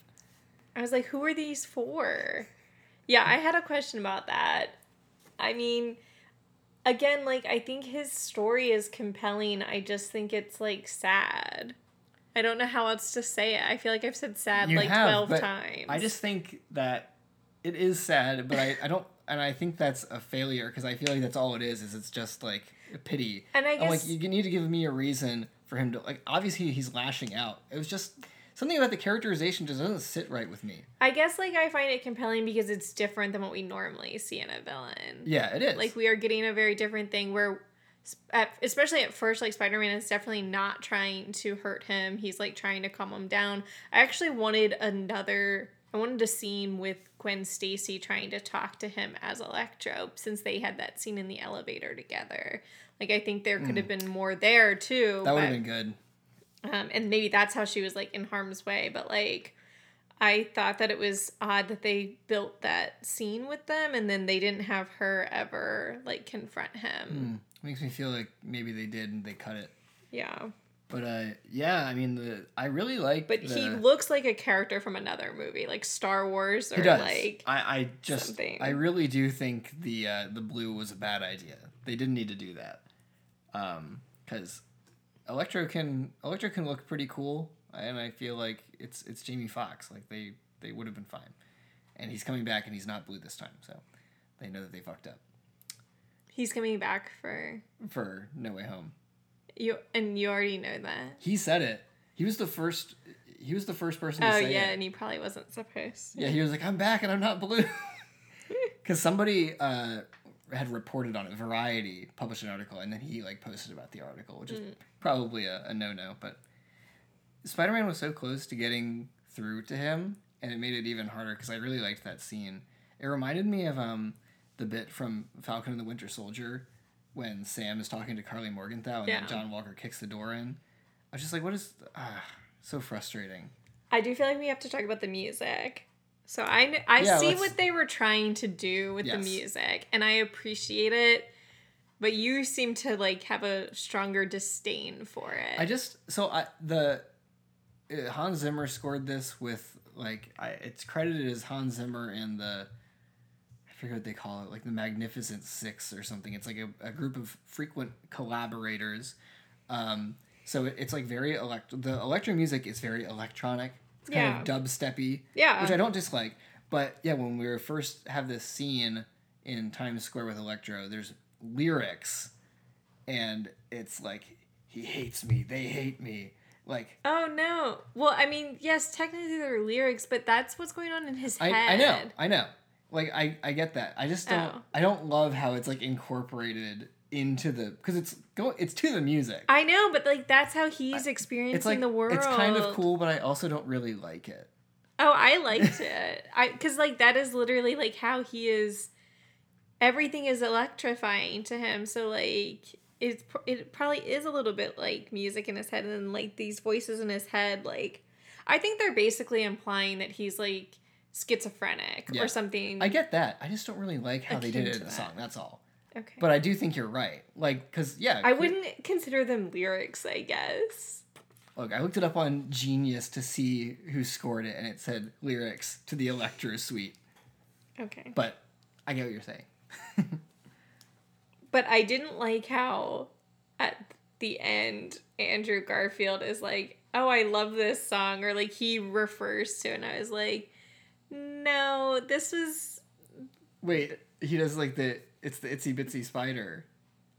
[0.75, 2.47] I was like, who are these for?
[3.07, 4.67] Yeah, I had a question about that.
[5.39, 5.97] I mean,
[6.85, 9.63] again, like, I think his story is compelling.
[9.63, 11.75] I just think it's, like, sad.
[12.35, 13.61] I don't know how else to say it.
[13.67, 15.85] I feel like I've said sad, You like, have, 12 times.
[15.89, 17.13] I just think that
[17.63, 20.95] it is sad, but I, I don't, and I think that's a failure because I
[20.95, 21.81] feel like that's all it is.
[21.81, 22.63] Is it's just like
[22.93, 23.45] a pity.
[23.53, 26.21] And I I'm like, you need to give me a reason for him to like.
[26.25, 27.61] Obviously, he's lashing out.
[27.69, 28.13] It was just
[28.59, 30.83] something about the characterization just doesn't sit right with me.
[30.99, 34.41] I guess, like, I find it compelling because it's different than what we normally see
[34.41, 35.23] in a villain.
[35.23, 35.77] Yeah, it is.
[35.77, 37.61] Like, we are getting a very different thing where.
[38.31, 42.17] At, especially at first, like Spider Man is definitely not trying to hurt him.
[42.17, 43.61] He's like trying to calm him down.
[43.93, 45.69] I actually wanted another.
[45.93, 50.41] I wanted a scene with Gwen Stacy trying to talk to him as Electro, since
[50.41, 52.63] they had that scene in the elevator together.
[52.99, 53.77] Like I think there could hmm.
[53.77, 55.21] have been more there too.
[55.25, 55.93] That would have been good.
[56.63, 59.55] Um, and maybe that's how she was like in harm's way but like
[60.21, 64.25] i thought that it was odd that they built that scene with them and then
[64.25, 67.35] they didn't have her ever like confront him Hmm.
[67.67, 69.69] Makes me feel like maybe they did and they cut it.
[70.11, 70.47] yeah
[70.87, 73.27] But uh, yeah, I mean, the I really like.
[73.27, 76.81] But the, he looks like a character from another movie, like Star Wars or He
[76.83, 77.01] does.
[77.01, 78.59] like I, I just something.
[78.61, 81.57] I really do think the uh, the blue was a bad idea.
[81.85, 82.79] They didn't need to do that.
[83.53, 84.61] Um, because
[85.29, 89.91] Electro can Electro can look pretty cool, and I feel like it's it's Jamie Foxx.
[89.91, 91.33] Like they they would have been fine,
[91.95, 93.79] and he's coming back, and he's not blue this time, so
[94.41, 95.19] they know that they fucked up
[96.39, 98.93] he's coming back for for No Way Home.
[99.57, 101.15] you and you already know that.
[101.19, 101.83] He said it.
[102.15, 102.95] He was the first.
[103.37, 104.73] He was the first person to Oh say yeah, it.
[104.73, 106.15] and he probably wasn't supposed.
[106.15, 107.63] Yeah, he was like, "I'm back and I'm not blue,"
[108.81, 110.01] because somebody uh,
[110.51, 111.33] had reported on it.
[111.33, 115.45] Variety published an article, and then he like posted about the article, which is probably
[115.45, 116.15] a, a no no.
[116.19, 116.37] But
[117.43, 121.07] Spider Man was so close to getting through to him, and it made it even
[121.07, 122.61] harder because I really liked that scene.
[122.99, 124.13] It reminded me of um
[124.57, 126.67] the bit from Falcon and the Winter Soldier
[127.13, 129.19] when Sam is talking to Karli Morgenthau, and Yeah.
[129.21, 130.57] then John Walker kicks the door in.
[131.11, 132.23] I was just like, "What is?" Ah,
[132.61, 133.49] so frustrating.
[133.91, 135.83] I do feel like we have to talk about the music.
[136.25, 139.87] So I I Yeah, see let's- what they were trying to do with the music,
[139.91, 141.33] and I appreciate it.
[142.01, 145.59] But you seem to like have a stronger disdain for it.
[145.59, 147.01] I just so I the
[147.91, 152.67] uh, Hans Zimmer scored this with like I it's credited as Hans Zimmer and the
[153.67, 156.33] I forget what they call it like the Magnificent Six or something.
[156.33, 159.15] It's like a, a group of frequent collaborators.
[159.69, 163.73] Um, so it, it's like very elect the electro music is very electronic.
[164.01, 164.55] It's kind Yeah.
[164.57, 165.61] of dubsteppy, Yeah.
[165.61, 166.35] which I don't dislike.
[166.69, 169.05] But yeah, when we were first have this scene
[169.43, 172.31] in Times Square with Electro, there's lyrics,
[173.07, 174.23] and it's like
[174.67, 176.33] he hates me, they hate me,
[176.65, 177.79] like oh no.
[177.95, 181.49] Well, I mean, yes, technically they're lyrics, but that's what's going on in his I,
[181.49, 181.69] head.
[181.69, 182.45] I know, I know,
[182.91, 183.93] like I I get that.
[183.97, 184.61] I just don't Oh.
[184.73, 189.01] I don't love how it's like incorporated into the because it's go it's to the
[189.01, 189.43] music.
[189.49, 192.13] I know, but like that's how he's experiencing it's like the world.
[192.13, 194.49] it's kind of cool, but I also don't really like it.
[194.99, 196.25] Oh, I liked it.
[196.35, 198.89] I because like that is literally like how he is.
[199.81, 201.85] Everything is electrifying to him.
[201.85, 202.65] So like
[202.99, 206.35] it's it probably is a little bit like music in his head, and then like
[206.35, 207.65] these voices in his head.
[207.65, 208.03] Like
[208.45, 210.77] I think they're basically implying that he's like
[211.13, 212.23] schizophrenic Yeah.
[212.23, 212.81] or something.
[212.81, 213.37] I get that.
[213.41, 214.91] I just don't really like how they did it in the that.
[214.93, 215.11] song.
[215.17, 215.61] That's all.
[215.95, 217.23] okay, But I do think you're right.
[217.35, 220.05] Like, cause yeah, I wouldn't consider them lyrics.
[220.05, 221.03] I guess.
[221.55, 225.11] Look, I looked it up on Genius to see who scored it, and it said
[225.21, 226.95] lyrics to the Electro Suite.
[227.79, 228.11] Okay.
[228.15, 228.37] But
[228.87, 229.43] I get what you're saying.
[231.51, 233.07] But I didn't like how
[233.59, 233.75] at
[234.19, 239.57] the end Andrew Garfield is like, "Oh, I love this song," or like he refers
[239.59, 240.51] to, it, and I was like,
[241.09, 242.81] "No, this was."
[243.63, 246.65] Wait, he does like the it's the itsy bitsy spider.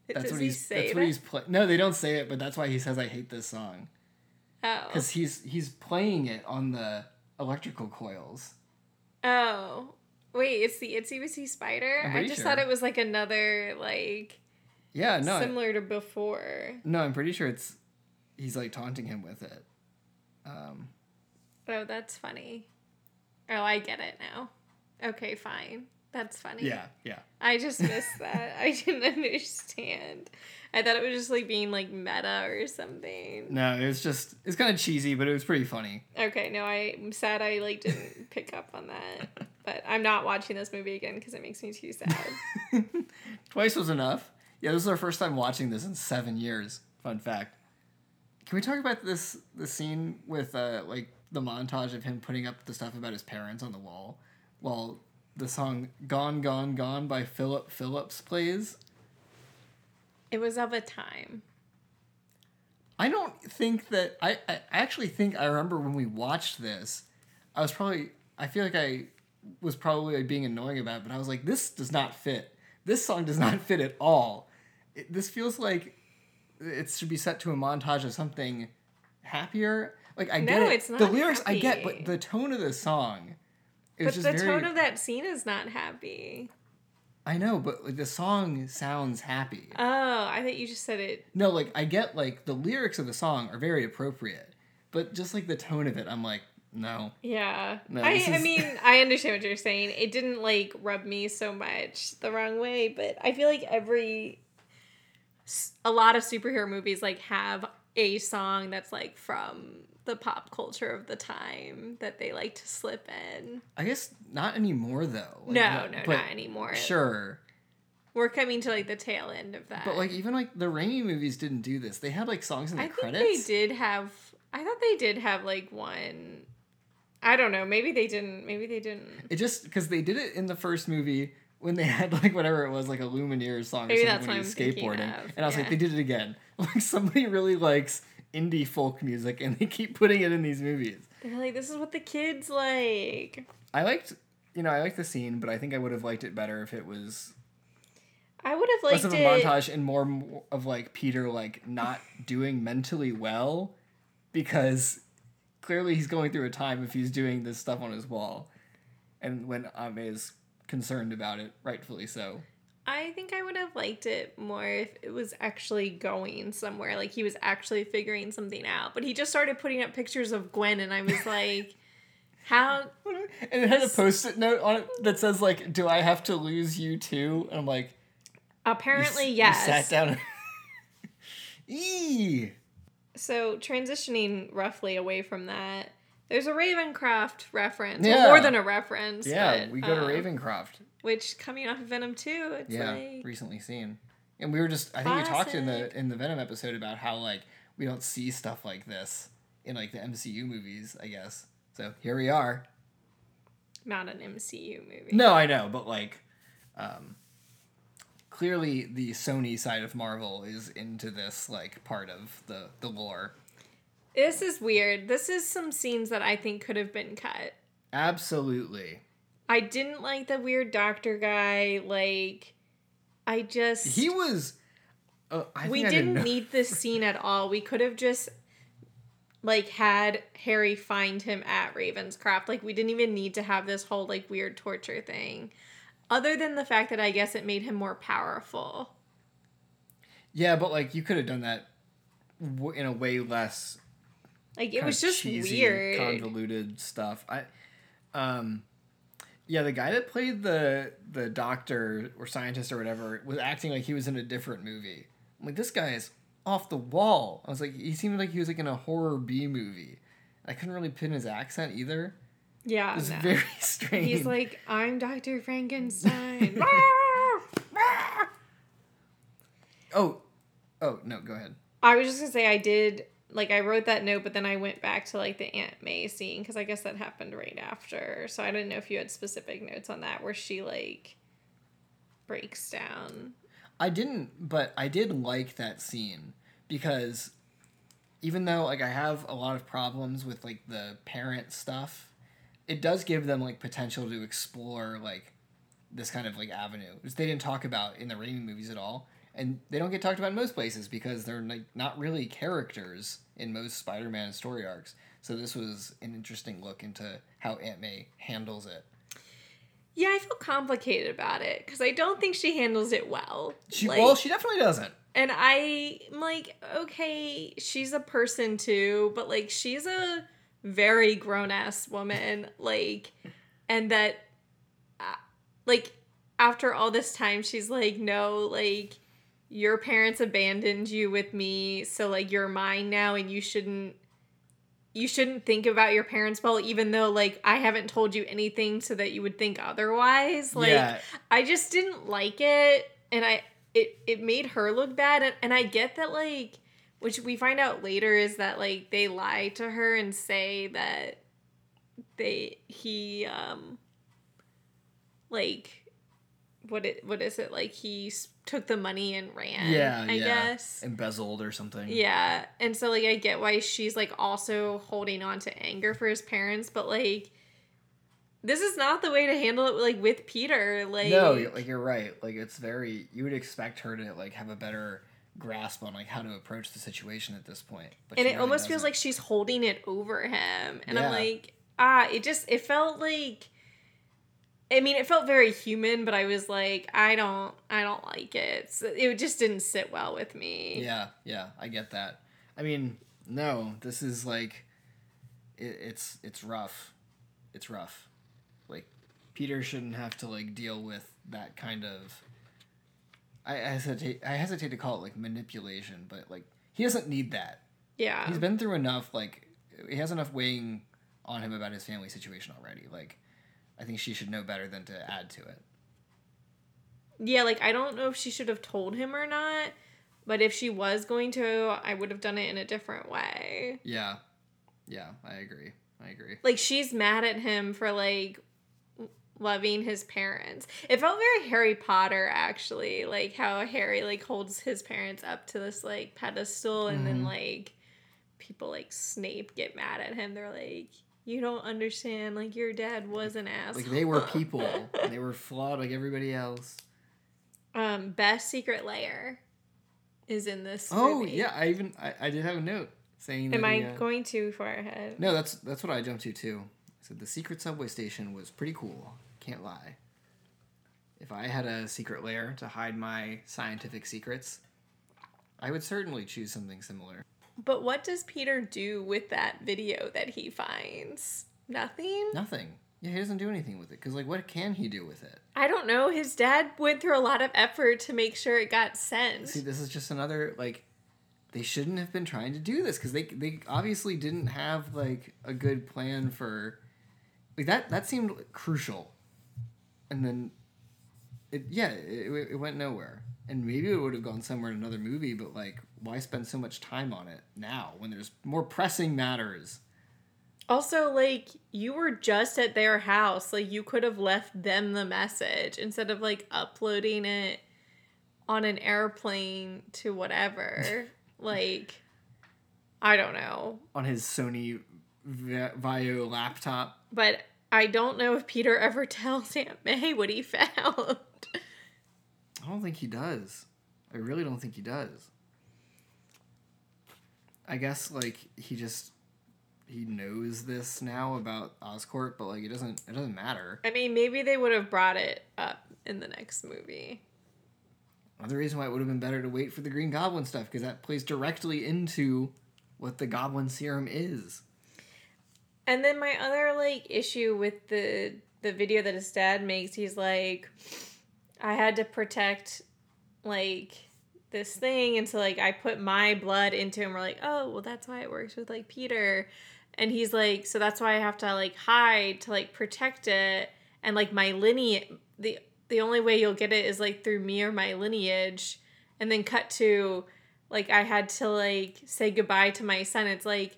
[0.06, 0.64] That's does what he he's.
[0.64, 1.46] say That's what he's playing.
[1.48, 3.88] No, they don't say it, but that's why he says I hate this song
[4.62, 4.84] Oh.
[4.86, 7.04] because he's he's playing it on the
[7.40, 8.54] electrical coils.
[9.24, 9.94] Oh.
[10.32, 12.10] Wait, it's the Itsy Bitsy Spider.
[12.14, 12.44] I just sure.
[12.44, 14.38] thought it was like another like
[14.92, 16.74] Yeah, no, similar to before.
[16.84, 17.76] no, I'm pretty sure it's
[18.36, 19.64] he's like taunting him with it.
[20.46, 20.88] Um,
[21.68, 22.66] Oh, that's funny.
[23.48, 24.50] Oh, I get it now.
[25.10, 25.84] Okay, fine.
[26.12, 26.64] That's funny.
[26.64, 27.20] yeah, yeah.
[27.40, 28.56] I just missed that.
[28.60, 30.28] I didn't understand.
[30.72, 33.46] I thought it was just like being like meta or something.
[33.50, 36.04] No, it was just it's kind of cheesy, but it was pretty funny.
[36.18, 39.48] Okay, no, I'm sad I like didn't pick up on that.
[39.64, 42.16] But I'm not watching this movie again because it makes me too sad.
[43.50, 44.30] Twice was enough.
[44.60, 46.80] Yeah, this is our first time watching this in seven years.
[47.02, 47.56] Fun fact.
[48.46, 52.46] Can we talk about this the scene with uh like the montage of him putting
[52.46, 54.18] up the stuff about his parents on the wall
[54.60, 55.00] while
[55.40, 58.76] the song Gone Gone Gone by Phillip Phillips plays?
[60.30, 61.42] it was of a time.
[62.98, 67.04] I don't think that I, I actually think I remember when we watched this,
[67.56, 69.06] I was probably I feel like I
[69.60, 72.54] was probably like being annoying about it, but I was like, this does not fit.
[72.84, 74.50] This song does not fit at all.
[74.94, 75.96] It, this feels like
[76.60, 78.68] it should be set to a montage of something
[79.22, 79.94] happier.
[80.16, 80.98] Like I get it.
[80.98, 83.36] the lyrics I get, but the tone of the song
[84.04, 84.38] But the very.
[84.38, 86.50] tone of that scene is not happy.
[87.26, 89.68] I know, but like, the song sounds happy.
[89.78, 89.84] Oh,
[90.28, 91.26] I thought you just said it.
[91.34, 94.54] No, like I get like the lyrics of the song are very appropriate,
[94.90, 96.40] but just like the tone of it, I'm like,
[96.72, 97.12] no.
[97.22, 97.78] Yeah.
[97.88, 99.92] No, I, this I mean, I understand what you're saying.
[99.96, 104.40] It didn't like rub me so much the wrong way, but I feel like every
[105.84, 107.64] a lot of superhero movies like have
[107.96, 112.66] a song that's like from the pop culture of the time that they like to
[112.68, 113.62] slip in.
[113.76, 115.42] I guess not anymore though.
[115.46, 116.74] Like, no, no, but not anymore.
[116.74, 117.40] Sure,
[118.14, 119.84] we're coming to like the tail end of that.
[119.84, 121.98] But like even like the Raimi movies didn't do this.
[121.98, 123.46] They had like songs in the I credits.
[123.46, 124.10] they did have.
[124.52, 126.42] I thought they did have like one.
[127.22, 127.64] I don't know.
[127.66, 128.46] Maybe they didn't.
[128.46, 129.06] Maybe they didn't.
[129.28, 132.64] It just because they did it in the first movie when they had like whatever
[132.64, 135.24] it was, like a Lumineers song or Maybe something that's when he was skateboarding.
[135.24, 136.36] of, And I was like, they did it again.
[136.60, 140.98] Like somebody really likes indie folk music and they keep putting it in these movies.
[141.22, 143.48] They're like, this is what the kids like.
[143.74, 144.14] I liked
[144.54, 146.62] you know, I liked the scene, but I think I would have liked it better
[146.62, 147.34] if it was
[148.44, 149.44] I would have liked less of a it.
[149.44, 153.74] montage and more of like Peter like not doing mentally well
[154.32, 155.00] because
[155.60, 158.50] clearly he's going through a time if he's doing this stuff on his wall.
[159.20, 160.32] And when Ame is
[160.66, 162.40] concerned about it, rightfully so.
[162.86, 166.96] I think I would have liked it more if it was actually going somewhere.
[166.96, 168.94] Like he was actually figuring something out.
[168.94, 171.74] But he just started putting up pictures of Gwen, and I was like,
[172.46, 172.84] how?
[173.52, 176.36] And it had a post-it note on it that says like, "Do I have to
[176.36, 177.90] lose you too?" And I'm like,
[178.66, 179.66] Apparently, you, yes.
[179.66, 180.18] You sat down.
[181.68, 182.52] Eee.
[183.16, 185.90] So transitioning roughly away from that,
[186.30, 188.06] there's a Ravencroft reference.
[188.06, 188.14] Yeah.
[188.16, 189.26] Well, more than a reference.
[189.26, 190.80] Yeah, but, we go to uh, Ravencroft.
[191.02, 193.98] Which coming off of Venom 2, it's Yeah, like recently seen.
[194.38, 196.96] And we were just I think we talked in the in the Venom episode about
[196.98, 197.42] how like
[197.76, 199.28] we don't see stuff like this
[199.64, 201.46] in like the MCU movies, I guess.
[201.76, 202.64] So here we are.
[203.84, 205.10] not an MCU movie.
[205.12, 206.18] No, I know, but like
[206.76, 207.16] um
[208.30, 213.34] clearly the Sony side of Marvel is into this like part of the the lore.
[214.14, 215.08] This is weird.
[215.08, 217.54] This is some scenes that I think could have been cut.
[217.92, 219.00] Absolutely.
[219.48, 221.80] I didn't like the weird doctor guy.
[221.84, 222.54] Like,
[223.26, 223.86] I just.
[223.86, 224.54] He was
[225.30, 227.48] uh, I we didn't know- need this scene at all.
[227.48, 228.28] We could have just
[229.42, 232.48] like had Harry find him at Ravencroft.
[232.48, 235.50] Like we didn't even need to have this whole like weird torture thing.
[236.10, 238.90] Other than the fact that I guess it made him more powerful.
[240.32, 241.68] Yeah, but like you could have done that
[242.40, 243.78] w- in a way less
[244.60, 245.98] Like it was just cheesy, weird.
[245.98, 247.24] convoluted stuff.
[247.28, 247.44] I,
[248.12, 248.62] um,
[249.46, 253.84] yeah, the guy that played the the doctor or scientist or whatever was acting like
[253.84, 255.06] he was in a different movie.
[255.40, 256.10] I'm like, this guy is
[256.44, 257.42] off the wall.
[257.46, 259.98] I was like, he seemed like he was like in a horror B movie.
[260.44, 262.14] I couldn't really pin his accent either.
[262.66, 263.16] yeah, It was no.
[263.20, 264.06] very strange.
[264.08, 265.40] He's like, I'm Dr.
[265.40, 266.60] Frankenstein.
[269.94, 270.18] oh,
[270.82, 271.54] oh no, go ahead.
[271.82, 274.56] I was just gonna say I did like I wrote that note, but then I
[274.56, 278.26] went back to like the Aunt May scene because I guess that happened right after.
[278.28, 281.16] So I didn't know if you had specific notes on that where she like
[282.26, 283.34] breaks down.
[283.78, 286.34] I didn't, but I did like that scene
[286.68, 287.30] because
[288.22, 292.12] even though like I have a lot of problems with like the parent stuff,
[292.68, 295.32] it does give them like potential to explore like
[295.92, 298.76] this kind of like avenue, which they didn't talk about in the Raimi movies at
[298.76, 299.08] all,
[299.40, 303.18] and they don't get talked about in most places because they're like not really characters
[303.36, 304.94] in most Spider-Man story arcs.
[305.22, 308.84] So this was an interesting look into how Aunt May handles it.
[309.94, 313.54] Yeah, I feel complicated about it because I don't think she handles it well.
[313.70, 314.92] She Like- well, she definitely doesn't.
[315.14, 320.24] and I'm like, okay, she's a person too, but like she's a
[320.62, 323.12] very grown ass woman, like,
[323.68, 324.16] and that,
[325.00, 325.14] uh,
[325.66, 325.92] like,
[326.38, 328.98] after all this time, she's like, no, like,
[329.50, 333.96] your parents abandoned you with me, so like you're mine now, and you shouldn't.
[334.92, 338.80] You shouldn't think about your parents well, even though like I haven't told you anything
[338.80, 340.56] so that you would think otherwise.
[340.56, 340.98] Like yeah,
[341.30, 343.42] I just didn't like it, and I
[343.74, 346.54] it it made her look bad, and, and I get that like,
[346.98, 351.18] which we find out later is that like they lie to her and say that
[352.16, 353.78] they he um
[355.30, 355.84] like
[356.68, 360.12] what it what is it like he s- took the money and ran yeah, I
[360.14, 360.24] yeah.
[360.24, 361.86] guess embezzled or something.
[361.88, 366.06] yeah and so like I get why she's like also holding on to anger for
[366.08, 367.30] his parents but like
[368.42, 371.78] this is not the way to handle it like with Peter like no, like you're
[371.78, 372.14] right.
[372.22, 375.02] Like it's very you would expect her to like have a better
[375.38, 377.90] grasp on like how to approach the situation at this point.
[378.08, 378.86] But and it really almost feels doesn't.
[378.88, 381.06] like she's holding it over him and Yeah.
[381.06, 383.48] i'm like ah it just it felt like
[384.70, 388.34] i mean it felt very human but i was like i don't i don't like
[388.34, 392.20] it so it just didn't sit well with me Yeah, yeah, I get that.
[392.56, 394.64] I mean, no, this is like
[395.56, 396.92] it, it's it's rough.
[397.54, 398.08] It's rough.
[398.68, 398.86] Like
[399.34, 402.22] Peter shouldn't have to like deal with that kind of
[403.46, 406.44] I hesitate I hesitate to call it like manipulation, but like
[406.74, 407.62] he doesn't need that.
[407.96, 409.46] yeah He's been through enough like
[409.88, 410.82] he has enough weighing
[411.24, 412.86] on him about his family situation already.
[412.92, 413.18] Like
[413.80, 415.62] I think she should know better than to add to it.
[417.18, 419.70] yeah, like I don't know if she should have told him or not,
[420.26, 423.80] but if she was going to, I would have done it in a different way.
[423.82, 424.16] Yeah.
[424.86, 425.72] Yeah, I agree.
[426.04, 426.36] I agree.
[426.42, 428.40] Like she's mad at him for like
[429.38, 430.66] loving his parents.
[430.88, 435.58] It felt very Harry Potter actually, like how Harry like holds his parents up to
[435.58, 437.26] this like pedestal and then mm-hmm.
[437.26, 437.72] like
[438.38, 440.34] people like Snape get mad at him.
[440.34, 440.88] They're like
[441.24, 443.82] you don't understand like your dad was an asshole.
[443.82, 444.88] Like they were people.
[445.08, 446.76] they were flawed like everybody else.
[447.74, 449.38] um best secret layer
[450.28, 451.32] is in this Oh movie.
[451.32, 453.94] yeah, I even I, I did have a note saying Am that I he, uh,
[453.96, 455.18] going too far ahead?
[455.20, 456.62] No, that's that's what I jumped to too.
[456.88, 459.14] I said the secret subway station was pretty cool.
[459.40, 459.96] Can't lie.
[461.20, 464.60] If I had a secret lair to hide my scientific secrets,
[465.60, 467.22] I would certainly choose something similar.
[467.64, 471.46] But what does Peter do with that video that he finds?
[471.68, 472.30] Nothing?
[472.32, 472.72] Nothing.
[473.00, 475.38] Yeah, he doesn't do anything with it because like, what can he do with it?
[475.56, 476.10] I don't know.
[476.10, 479.48] His dad went through a lot of effort to make sure it got sent.
[479.48, 480.84] See, this is just another like.
[481.52, 485.34] They shouldn't have been trying to do this because they they obviously didn't have like
[485.44, 486.78] a good plan for,
[487.56, 489.10] like that that seemed crucial,
[490.10, 490.52] and then,
[491.52, 494.98] it yeah it, it went nowhere and maybe it would have gone somewhere in another
[494.98, 499.14] movie but like why spend so much time on it now when there's more pressing
[499.16, 499.80] matters
[500.68, 503.52] Also, like, you were just at their house.
[503.52, 507.58] Like, you could have left them the message instead of, like, uploading it
[508.48, 511.08] on an airplane to whatever.
[511.40, 511.92] like,
[513.02, 513.80] I don't know.
[513.96, 514.78] on his Sony
[515.24, 517.00] Vi- VAIO laptop.
[517.12, 517.40] But
[517.72, 520.68] I don't know if Peter ever tells Aunt May what he found.
[522.62, 523.66] I don't think he does.
[524.12, 525.30] I really don't think he does.
[527.66, 529.12] I guess like he just
[529.86, 533.80] he knows this now about Oscorp, but like it doesn't it doesn't matter.
[533.84, 537.22] I mean, maybe they would have brought it up in the next movie.
[538.40, 540.64] Another reason why it would have been better to wait for the Green Goblin stuff
[540.64, 542.50] because that plays directly into
[542.98, 544.62] what the Goblin Serum is.
[545.86, 550.16] And then my other like issue with the the video that his dad makes, he's
[550.16, 550.68] like,
[551.60, 552.82] I had to protect
[553.42, 553.92] like
[554.50, 557.12] this thing, and so like I put my blood into him.
[557.12, 559.48] We're like, oh well, that's why it works with like Peter,
[559.94, 563.70] and he's like, so that's why I have to like hide to like protect it,
[564.02, 565.08] and like my lineage,
[565.38, 565.58] the
[565.88, 568.80] the only way you'll get it is like through me or my lineage,
[569.18, 570.24] and then cut to
[570.68, 573.26] like I had to like say goodbye to my son.
[573.26, 573.76] It's like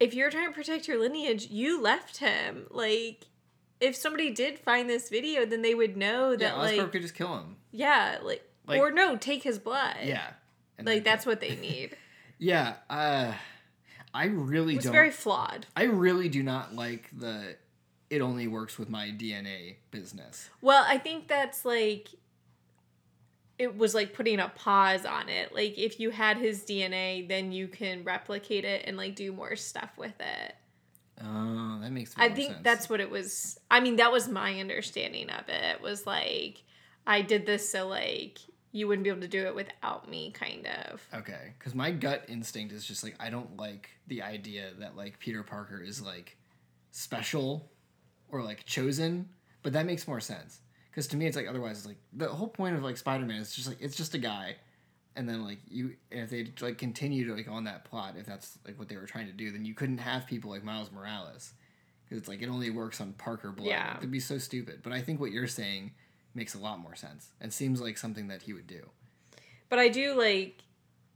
[0.00, 2.66] if you're trying to protect your lineage, you left him.
[2.70, 3.26] Like,
[3.80, 7.02] if somebody did find this video, then they would know that, Yeah, Oscorp like, could
[7.02, 7.56] just kill him.
[7.70, 9.96] yeah, like, Like- or no, take his blood.
[10.04, 10.30] Yeah.
[10.82, 11.96] Like that's what they need.
[12.38, 13.34] Yeah, uh
[14.14, 15.66] I really It's don't very flawed.
[15.76, 17.56] I really do not like the
[18.08, 20.48] it only works with my DNA business.
[20.62, 22.08] Well, I think that's like
[23.60, 25.54] it was like putting a pause on it.
[25.54, 29.54] Like if you had his DNA, then you can replicate it and like do more
[29.54, 30.54] stuff with it.
[31.22, 32.64] Oh, that makes I think sense.
[32.64, 33.60] that's what it was.
[33.70, 35.82] I mean, that was my understanding of it.
[35.82, 36.64] Was like
[37.06, 38.38] I did this so like
[38.72, 41.06] you wouldn't be able to do it without me, kind of.
[41.12, 45.18] Okay, because my gut instinct is just like I don't like the idea that like
[45.18, 46.38] Peter Parker is like
[46.92, 47.70] special
[48.30, 49.28] or like chosen,
[49.62, 50.60] but that makes more sense.
[50.90, 53.40] Because to me, it's like otherwise, it's like the whole point of like Spider Man
[53.40, 54.56] is just like it's just a guy,
[55.14, 58.58] and then like you, if they like continue to like on that plot, if that's
[58.66, 61.52] like what they were trying to do, then you couldn't have people like Miles Morales,
[62.04, 63.68] because it's like it only works on Parker blood.
[63.68, 63.96] Yeah.
[63.98, 64.80] it'd be so stupid.
[64.82, 65.92] But I think what you're saying
[66.34, 68.88] makes a lot more sense and seems like something that he would do.
[69.68, 70.62] But I do like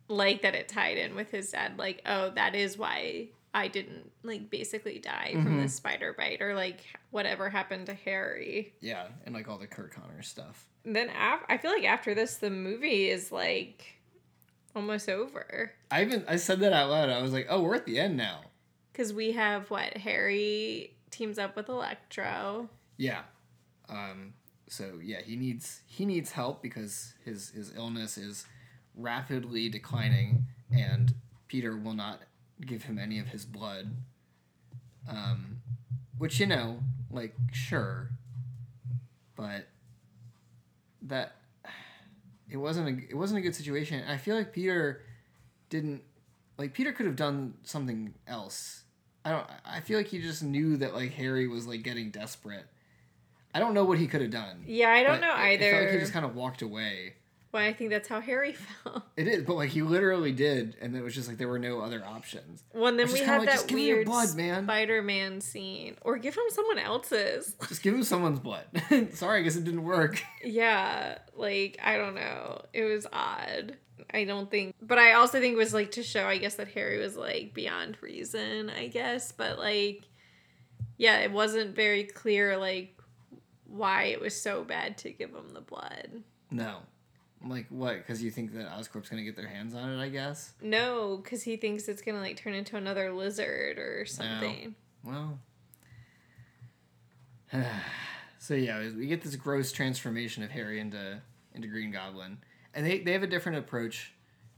[0.09, 1.79] like that it tied in with his dad.
[1.79, 6.55] Like, oh, that is why I didn't like basically die from the spider bite or
[6.55, 6.81] like
[7.11, 8.75] whatever happened to Harry.
[8.81, 10.67] Yeah, and like all the Curt Connors stuff.
[10.85, 14.01] And then af- I feel like after this, the movie is like
[14.75, 15.73] almost over.
[15.91, 17.09] I even I said that out loud.
[17.11, 18.41] I was like, "Oh, we're at the end now."
[18.93, 19.97] Because we have what?
[19.99, 22.69] Harry teams up with Electro.
[22.97, 23.23] Yeah.
[23.89, 24.35] Um.
[24.69, 28.47] So yeah, he needs he needs help because his his illness is
[28.97, 31.15] rapidly declining, and
[31.47, 32.21] Peter will not
[32.61, 33.91] give him any of his blood.
[35.09, 35.59] Um,
[36.19, 36.79] which you know,
[37.11, 38.11] like sure,
[39.37, 39.67] but
[41.03, 41.37] that
[42.51, 44.03] it wasn't a it wasn't a good situation.
[44.09, 45.03] I feel like Peter
[45.69, 46.03] didn't
[46.57, 48.83] like Peter could have done something else.
[49.25, 49.47] I don't.
[49.67, 52.67] I feel like he just knew that like Harry was like getting desperate.
[53.55, 54.65] I don't know what he could have done.
[54.67, 55.93] Yeah, I don't know it- It felt like either.
[55.93, 57.15] he just kind of walked away.
[57.55, 58.53] Why I think that's how Harry
[58.83, 59.05] felt.
[59.17, 61.79] It is, but like he literally did, and it was just like there were no
[61.79, 62.65] other options.
[62.75, 64.65] Well, and then we had like, that just give me your weird blood, man.
[64.65, 67.55] Spider-Man scene, or give him someone else's.
[67.69, 68.65] Just give him someone's blood.
[69.13, 70.21] Sorry, I guess it didn't work.
[70.43, 72.63] Yeah, like I don't know.
[72.73, 73.77] It was odd.
[74.13, 76.67] I don't think, but I also think it was like to show, I guess, that
[76.73, 79.31] Harry was like beyond reason, I guess.
[79.31, 80.03] But like,
[80.97, 83.01] yeah, it wasn't very clear like
[83.69, 86.25] why it was so bad to give him the blood.
[86.51, 86.79] No,
[87.49, 87.99] like what?
[87.99, 90.01] Because you think that Oscorp's gonna get their hands on it?
[90.01, 90.53] I guess.
[90.63, 94.75] No, because he thinks it's gonna like turn into another lizard or something.
[95.05, 95.39] No.
[97.53, 97.63] Well.
[98.39, 101.21] so yeah, we get this gross transformation of Harry into
[101.55, 102.39] into Green Goblin,
[102.75, 104.13] and they they have a different approach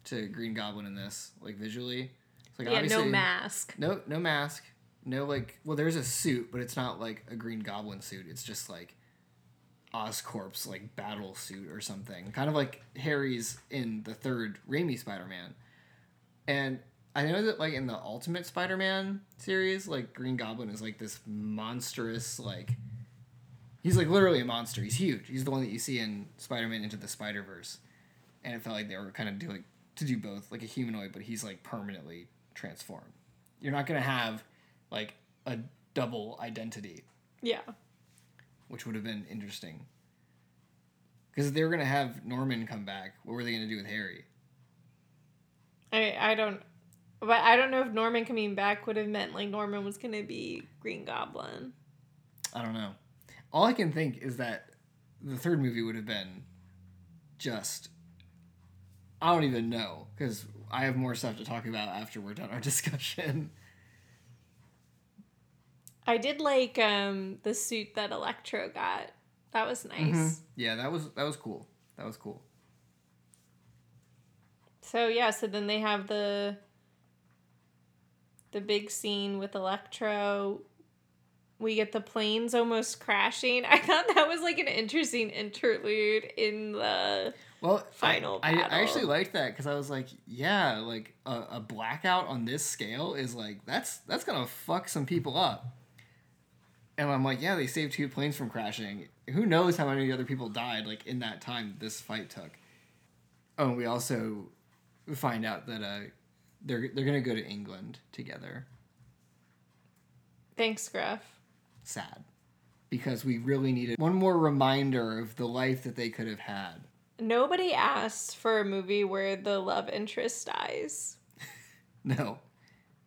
[0.05, 2.11] to Green Goblin in this, like visually.
[2.49, 3.74] It's like Yeah, no mask.
[3.78, 4.64] No, no mask.
[5.05, 8.26] No, like, well, there's a suit, but it's not like a Green Goblin suit.
[8.28, 8.95] It's just like
[9.95, 15.55] Oscorp's like battle suit or something, kind of like Harry's in the third Raimi Spider-Man.
[16.47, 16.80] And
[17.14, 21.20] I know that like in the Ultimate Spider-Man series, like Green Goblin is like this
[21.26, 22.72] monstrous like.
[23.82, 24.82] He's like literally a monster.
[24.82, 25.28] He's huge.
[25.28, 27.78] He's the one that you see in Spider-Man Into the Spider-Verse,
[28.43, 29.62] and it felt like they were kind of doing
[29.95, 33.12] to do both, like a humanoid, but he's like permanently transformed.
[33.61, 34.43] You're not gonna have
[34.91, 35.14] like
[35.47, 35.59] a
[35.95, 37.05] double identity,
[37.43, 37.61] Yeah.
[38.69, 39.87] Which would have been interesting.
[41.31, 44.25] Because they were gonna have Norman come back, what were they gonna do with Harry?
[45.93, 46.61] I I don't,
[47.21, 50.23] but I don't know if Norman coming back would have meant like Norman was gonna
[50.23, 51.73] be Green Goblin.
[52.55, 52.93] I don't know.
[53.53, 54.71] All I can think is that
[55.23, 56.45] the third movie would have been
[57.39, 57.91] just.
[59.21, 62.51] I don't even know because I have more stuff to talk about after we're done
[62.51, 63.51] our discussion.
[66.07, 69.11] I did like um the suit that Electro got.
[69.52, 70.40] That was nice.
[70.54, 71.66] Yeah, that was that was cool.
[71.96, 72.42] That was cool.
[74.82, 76.59] So yeah, so then they have the
[78.52, 80.61] the big scene with Electro.
[81.59, 83.64] We get the planes almost crashing.
[83.68, 88.82] I thought that was like an interesting interlude in the Well, Final I, I, I
[88.82, 93.14] actually liked that because I was like, yeah, like a, a blackout on this scale
[93.14, 95.66] is like that's that's gonna fuck some people up.
[96.99, 99.09] And I'm like, yeah, they saved two planes from crashing.
[99.30, 102.51] Who knows how many other people died like in that time this fight took.
[103.59, 104.47] Oh, and we also
[105.14, 106.01] find out that uh,
[106.64, 108.66] they're they're gonna go to England together.
[110.57, 111.20] Thanks, Gruff.
[111.82, 112.24] Sad,
[112.90, 116.86] because we really needed one more reminder of the life that they could have had.
[117.18, 121.16] Nobody asked for a movie where the love interest dies.
[122.05, 122.38] No,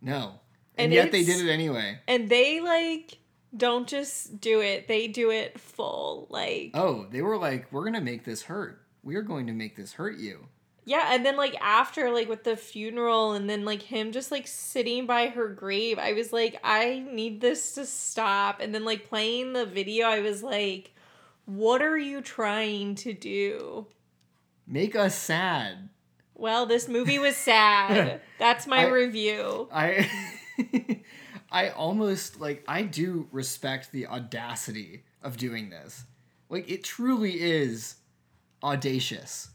[0.02, 0.42] no,
[0.76, 2.00] And and, yet they did it anyway.
[2.06, 3.18] And they like
[3.56, 6.28] don't just do it, they do it full.
[6.30, 8.82] Like Oh, they were like, we're gonna make this hurt.
[9.04, 10.48] We are going to make this hurt you.
[10.86, 14.48] Yeah, and then like after like with the funeral and then like him just like
[14.48, 18.60] sitting by her grave, I was like, I need this to stop.
[18.60, 20.94] And then like playing the video, I was like,
[21.46, 23.86] what are you trying to do?
[24.68, 25.90] Make us sad.
[26.34, 28.22] Well, this movie was sad.
[28.40, 29.70] That's my I- review.
[29.72, 30.10] I
[31.52, 36.04] I almost like I do respect the audacity of doing this.
[36.50, 37.96] Like it truly is
[38.64, 39.50] audacious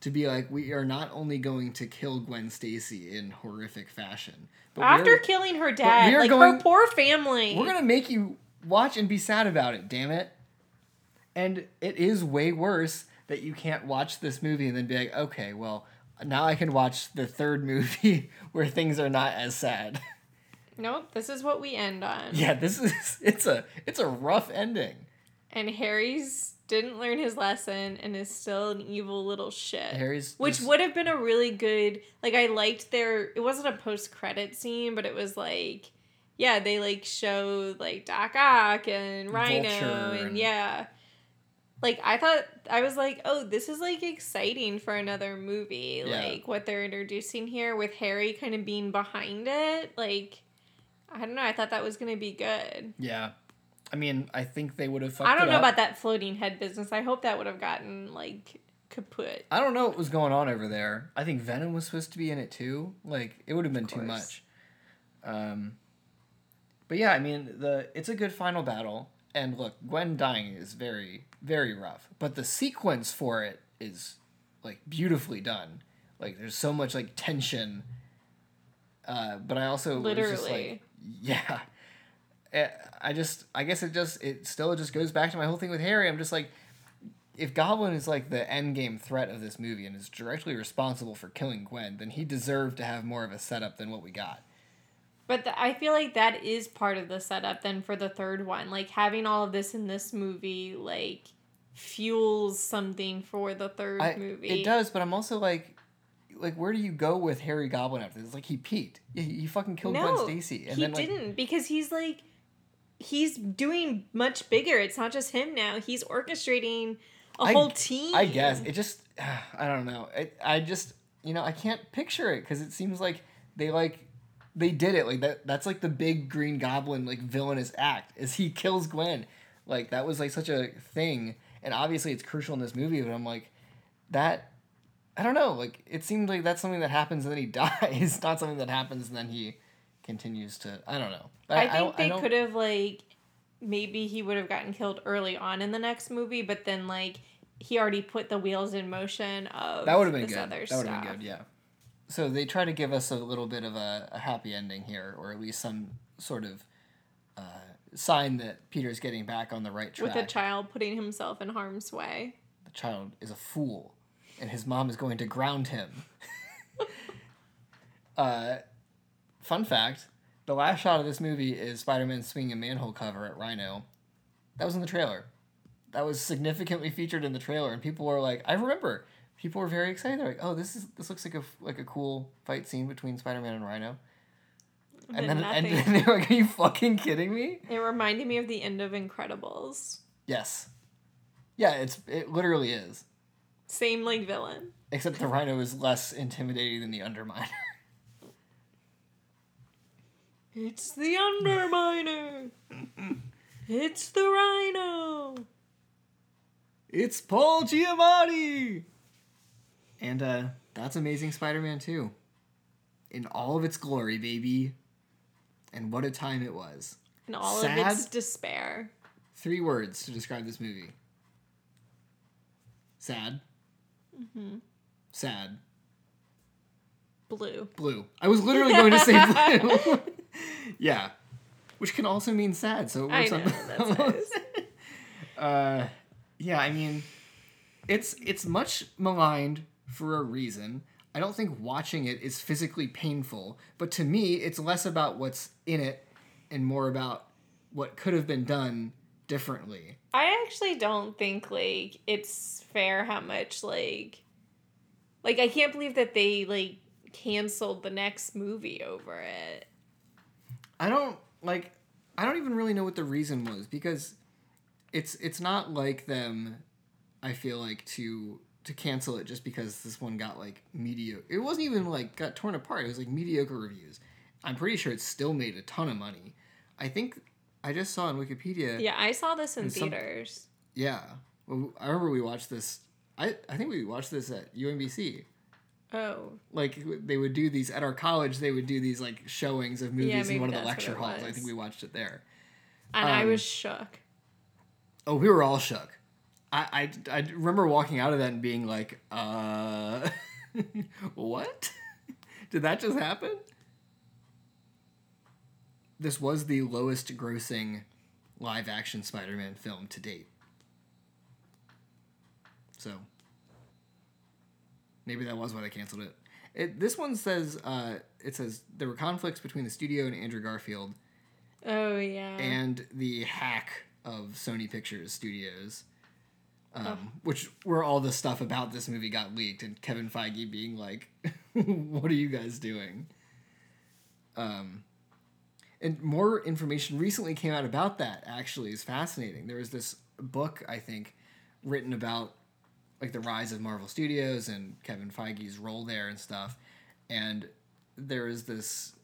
[0.00, 4.48] to be like we are not only going to kill Gwen Stacy in horrific fashion,
[4.74, 7.56] but After killing her dad, like going- her poor family.
[7.56, 9.88] we're gonna make you watch and be sad about it.
[9.88, 10.30] Damn it!
[11.34, 15.14] And it is way worse that you can't watch this movie and then be like,
[15.14, 15.86] okay, well
[16.24, 20.00] now I can watch the third movie where things are not as sad.
[20.76, 22.30] Nope, this is what we end on.
[22.32, 24.94] Yeah, this is it's a it's a rough ending.
[25.50, 29.92] And Harry's didn't learn his lesson and is still an evil little shit.
[29.92, 33.68] Harry's Which just- would have been a really good like I liked their it wasn't
[33.68, 35.90] a post credit scene, but it was like
[36.36, 40.86] yeah, they like showed like Doc Ock and Rhino and, and- yeah.
[41.82, 46.02] Like I thought I was like, oh, this is like exciting for another movie.
[46.04, 46.18] Yeah.
[46.18, 49.92] Like what they're introducing here with Harry kind of being behind it.
[49.96, 50.40] Like
[51.14, 52.94] I don't know, I thought that was gonna be good.
[52.98, 53.30] Yeah,
[53.92, 55.20] I mean, I think they would have.
[55.20, 55.60] I don't know up.
[55.60, 56.90] about that floating head business.
[56.92, 58.60] I hope that would have gotten like
[58.90, 59.46] kaput.
[59.50, 61.10] I don't know what was going on over there.
[61.16, 62.94] I think Venom was supposed to be in it too.
[63.04, 64.42] Like it would have been too much.
[65.22, 65.76] Um,
[66.88, 69.10] but yeah, I mean the it's a good final battle.
[69.34, 74.16] And look, Gwen dying is very very rough, but the sequence for it is
[74.62, 75.82] like beautifully done.
[76.18, 77.82] Like there's so much like tension.
[79.06, 80.70] Uh, but I also was just Literally.
[80.70, 80.82] like,
[81.20, 81.60] yeah.
[82.52, 82.68] Eh,
[83.00, 85.70] I just I guess it just it still just goes back to my whole thing
[85.70, 86.08] with Harry.
[86.08, 86.50] I'm just like
[87.36, 91.14] if Goblin is like the end game threat of this movie and is directly responsible
[91.14, 94.10] for killing Gwen, then he deserved to have more of a setup than what we
[94.10, 94.42] got.
[95.26, 98.46] But the, I feel like that is part of the setup then for the third
[98.46, 98.70] one.
[98.70, 101.28] Like having all of this in this movie, like
[101.72, 104.60] fuels something for the third I, movie.
[104.60, 105.73] It does, but I'm also like,
[106.36, 108.34] like where do you go with Harry Goblin after this?
[108.34, 109.00] Like he peaked.
[109.14, 112.22] He, he fucking killed No, Gwen Stacy, and he then like didn't because he's like
[112.98, 114.78] he's doing much bigger.
[114.78, 115.80] It's not just him now.
[115.80, 116.96] He's orchestrating
[117.38, 118.14] a I- whole team.
[118.14, 119.00] I guess it just
[119.58, 120.08] I don't know.
[120.16, 123.22] I I just you know I can't picture it because it seems like
[123.56, 123.98] they like
[124.56, 125.46] they did it like that.
[125.46, 129.26] That's like the big Green Goblin like villainous act is he kills Gwen.
[129.66, 133.00] Like that was like such a thing, and obviously it's crucial in this movie.
[133.00, 133.50] But I'm like
[134.10, 134.50] that.
[135.16, 135.52] I don't know.
[135.52, 138.70] Like it seemed like that's something that happens and then he dies, not something that
[138.70, 139.56] happens and then he
[140.02, 140.80] continues to.
[140.86, 141.30] I don't know.
[141.48, 143.00] I think don't- they could have like
[143.60, 147.16] maybe he would have gotten killed early on in the next movie, but then like
[147.58, 150.36] he already put the wheels in motion of That would have been good.
[150.36, 151.42] other That would have been good, yeah.
[152.08, 155.14] So they try to give us a little bit of a, a happy ending here,
[155.16, 156.64] or at least some sort of
[157.38, 157.42] uh,
[157.94, 160.14] sign that Peter's getting back on the right track.
[160.14, 162.34] With a child putting himself in harm's way.
[162.64, 163.94] the child is a fool,
[164.40, 165.90] and his mom is going to ground him.
[168.16, 168.56] uh,
[169.40, 170.06] fun fact:
[170.46, 173.84] the last shot of this movie is Spider-Man swinging a manhole cover at Rhino.
[174.58, 175.26] That was in the trailer.
[175.92, 179.06] That was significantly featured in the trailer, and people were like, "I remember."
[179.36, 180.20] People were very excited.
[180.20, 183.18] They're like, "Oh, this is this looks like a like a cool fight scene between
[183.18, 183.96] Spider-Man and Rhino."
[185.08, 185.64] And Then and nothing.
[185.74, 188.80] then they were like, "Are you fucking kidding me?" It reminded me of the end
[188.80, 189.98] of Incredibles.
[190.26, 190.68] Yes.
[191.56, 193.04] Yeah, it's it literally is.
[193.74, 194.68] Same like villain.
[194.92, 197.48] Except the Rhino is less intimidating than the Underminer.
[200.56, 202.48] It's the Underminer.
[203.66, 205.34] it's the Rhino.
[206.88, 208.84] It's Paul Giamatti!
[210.00, 210.42] And uh,
[210.74, 212.08] that's Amazing Spider Man 2.
[213.10, 214.74] In all of its glory, baby.
[215.72, 216.98] And what a time it was.
[217.26, 217.76] And all Sad?
[217.76, 218.92] of its despair.
[219.34, 220.92] Three words to describe this movie
[223.04, 223.40] sad.
[225.12, 225.58] Sad.
[227.28, 227.68] Blue.
[227.76, 228.04] Blue.
[228.20, 230.00] I was literally going to say blue.
[230.78, 231.10] yeah.
[231.78, 234.30] Which can also mean sad, so it I know, on that's nice.
[235.38, 235.86] uh
[236.38, 237.02] yeah i mean
[237.88, 240.82] it's it's much maligned for a reason
[241.14, 245.50] i don't think watching it is physically painful but to me it's less about what's
[245.66, 246.06] in it
[246.50, 247.26] and more about
[247.72, 248.92] what could have been done
[249.26, 249.96] differently.
[250.12, 254.22] I actually don't think like it's fair how much like
[255.22, 256.76] like I can't believe that they like
[257.12, 259.66] canceled the next movie over it.
[260.80, 261.70] i don't like
[262.18, 264.14] i don't even really know what the reason was because
[264.92, 266.56] it's it's not like them
[267.22, 271.38] i feel like to to cancel it just because this one got like mediocre it
[271.38, 274.00] wasn't even like got torn apart it was like mediocre reviews.
[274.42, 276.34] I'm pretty sure it still made a ton of money.
[276.78, 277.20] I think
[277.64, 280.46] i just saw on wikipedia Yeah, I saw this in There's some- theaters.
[280.74, 281.00] yeah
[281.48, 282.80] well, i remember we watched this
[283.18, 285.24] i i think we watched this at umbc
[285.92, 289.80] Oh, like they would do these at our college they would do these like showings
[289.80, 292.22] of movies in one of the lecture halls i think we watched it there
[292.92, 294.00] and I Um, was shook.
[295.06, 295.98] Oh, we were all shook.
[296.52, 300.08] I, I, I remember walking out of that and being like, uh,
[301.16, 301.72] what?
[302.50, 303.32] Did that just happen?
[305.98, 307.82] This was the lowest grossing
[308.40, 310.26] live action Spider Man film to date.
[312.78, 312.92] So,
[315.06, 316.14] maybe that was why they canceled it.
[316.54, 320.40] it this one says, uh, it says there were conflicts between the studio and Andrew
[320.42, 320.94] Garfield
[321.64, 322.36] Oh yeah.
[322.38, 325.84] and the hack of Sony Pictures Studios,
[326.74, 330.76] um, which where all the stuff about this movie got leaked, and Kevin Feige being
[330.76, 331.08] like,
[331.54, 333.06] "What are you guys doing?"
[334.36, 334.84] Um,
[335.84, 338.24] and more information recently came out about that.
[338.26, 339.46] Actually, is fascinating.
[339.46, 341.14] There was this book I think
[341.62, 342.32] written about
[343.00, 346.56] like the rise of Marvel Studios and Kevin Feige's role there and stuff,
[347.10, 347.46] and
[347.96, 348.94] there is this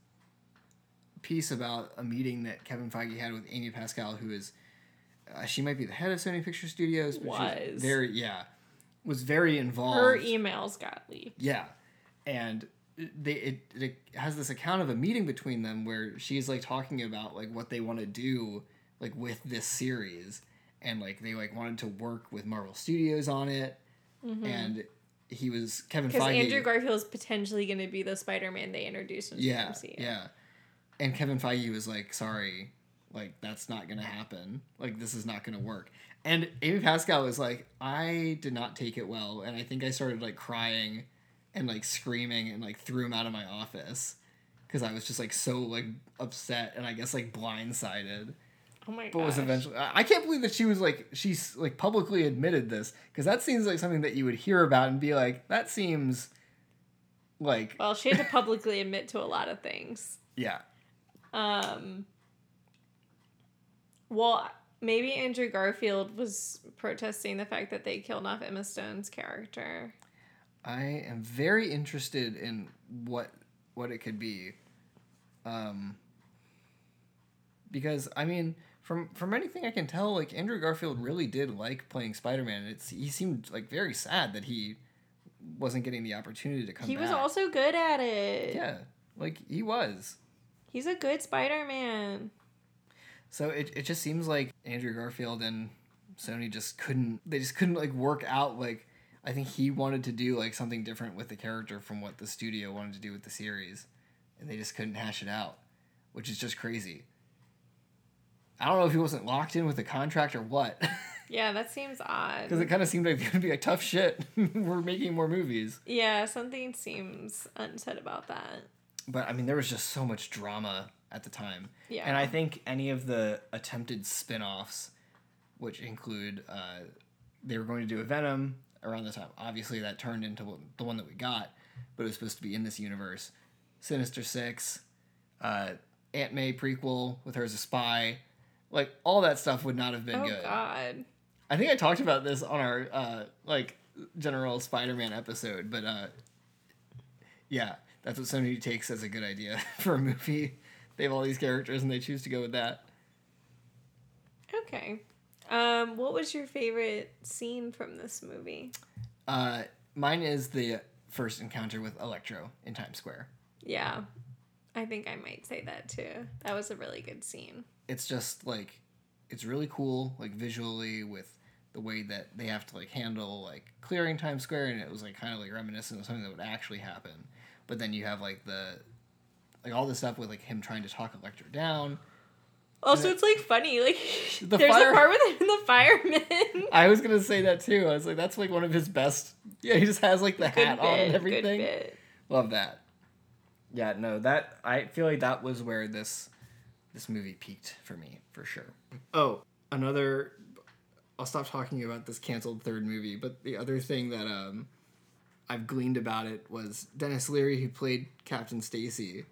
[1.21, 4.53] piece about a meeting that Kevin Feige had with Amy Pascal, who is
[5.37, 7.83] uh, she might be the head of Sony Picture Studios, but she's Was.
[7.83, 8.45] very yeah,
[9.05, 9.99] was very involved.
[9.99, 11.41] Her emails got leaked.
[11.41, 11.67] Yeah,
[12.27, 12.67] and
[13.21, 17.03] they it, it has this account of a meeting between them where she's like talking
[17.03, 18.63] about like what they want to do
[19.01, 20.43] like with this series,
[20.83, 23.79] and like they like wanted to work with Marvel Studios on it,
[24.25, 24.45] mm-hmm.
[24.45, 24.85] and
[25.29, 26.45] he was Kevin Because Feige.
[26.45, 29.95] Andrew Garfield is potentially going to be the Spider-Man they introduced into yeah, the MCU.
[29.99, 30.27] yeah,
[30.99, 32.73] and Kevin Feige was like, "Sorry,
[33.13, 34.61] Like that's not gonna happen.
[34.79, 35.91] Like this is not gonna work.
[36.23, 39.91] And Amy Pascal was like, I did not take it well, and I think I
[39.91, 41.05] started like crying
[41.55, 44.17] and like screaming and like threw him out of my office
[44.67, 45.85] because I was just like so like
[46.19, 48.35] upset and I guess like blindsided.
[48.89, 49.13] Oh my god.
[49.13, 52.71] But was eventually I I can't believe that she was like she's like publicly admitted
[52.71, 55.69] this because that seems like something that you would hear about and be like that
[55.69, 56.29] seems
[57.41, 60.19] like Well, she had to publicly admit to a lot of things.
[60.37, 60.59] yeah
[61.33, 62.07] Um.
[64.09, 69.95] Well, maybe Andrew Garfield was protesting the fact that they killed off Emma Stone's character.
[70.65, 72.69] I am very interested in
[73.05, 73.31] what
[73.75, 74.53] what it could be.
[75.45, 75.97] Um
[77.71, 81.89] because I mean from from anything I can tell like Andrew Garfield really did like
[81.89, 82.65] playing Spider-Man.
[82.67, 84.77] It's he seemed like very sad that he
[85.59, 88.55] wasn't getting the opportunity to come he was also good at it.
[88.55, 88.79] Yeah,
[89.17, 90.17] like he was.
[90.71, 92.31] He's a good Spider Man.
[93.31, 95.71] So it, it just seems like Andrew Garfield and
[96.19, 98.87] Sony just couldn't they just couldn't like work out like
[99.25, 102.27] I think he wanted to do like something different with the character from what the
[102.27, 103.87] studio wanted to do with the series
[104.41, 105.59] and they just couldn't hash it out,
[106.13, 107.05] which is just crazy.
[108.59, 110.83] I don't know if he wasn't locked in with a contract or what.
[111.31, 112.43] Yeah, that seems odd.
[112.43, 114.25] Because it kind of seemed like it would be like tough shit.
[114.37, 115.79] We're making more movies.
[115.87, 118.65] yeah, something seems unsaid about that.
[119.07, 121.69] But I mean, there was just so much drama at the time.
[121.89, 122.03] Yeah.
[122.05, 124.91] And I think any of the attempted spin offs,
[125.59, 126.81] which include, uh,
[127.45, 129.29] they were going to do a Venom around the time.
[129.39, 130.45] Obviously, that turned into
[130.77, 131.51] the one that we got,
[131.97, 133.33] but it was supposed to be in this universe.
[133.81, 134.81] Sinister Six,
[135.41, 135.71] uh,
[136.15, 138.19] Aunt May prequel with her as a spy.
[138.71, 140.33] Like, all that stuff would not have been good.
[140.33, 140.45] oh good.
[140.45, 141.05] God.
[141.51, 143.77] I think I talked about this on our uh like
[144.19, 146.07] general Spider-Man episode, but uh
[147.49, 150.55] yeah, that's what Sony takes as a good idea for a movie.
[150.97, 152.85] They have all these characters and they choose to go with that.
[154.67, 155.01] Okay.
[155.51, 158.73] Um, what was your favorite scene from this movie?
[159.29, 163.29] Uh mine is the first encounter with Electro in Times Square.
[163.63, 164.03] Yeah.
[164.75, 166.27] I think I might say that too.
[166.45, 167.65] That was a really good scene.
[167.89, 168.81] It's just like
[169.29, 171.37] it's really cool like visually with
[171.73, 175.03] the way that they have to like handle like clearing Times Square and it was
[175.03, 177.29] like kind of like reminiscent of something that would actually happen.
[177.67, 178.79] But then you have like the
[179.65, 181.99] like all this stuff with like him trying to talk Electro down.
[182.83, 183.15] Also, Yeah.
[183.15, 183.81] it's like funny.
[183.81, 183.97] Like,
[184.41, 186.65] The there's fire- a part with him and the fireman.
[186.73, 187.87] I was gonna say that too.
[187.87, 189.35] I was like, that's like one of his best.
[189.61, 191.61] Yeah, he just has like the Good hat on and bit, good everything.
[191.61, 191.99] bit.
[192.29, 192.81] Love that.
[193.75, 196.31] Yeah, no, that I feel like that was where this
[196.95, 198.73] this movie peaked for me for sure.
[199.15, 200.33] Oh, another.
[201.19, 204.69] I'll stop talking about this canceled third movie, but the other thing that um,
[205.51, 209.27] I've gleaned about it was Denis Leary, who played Captain Stacy,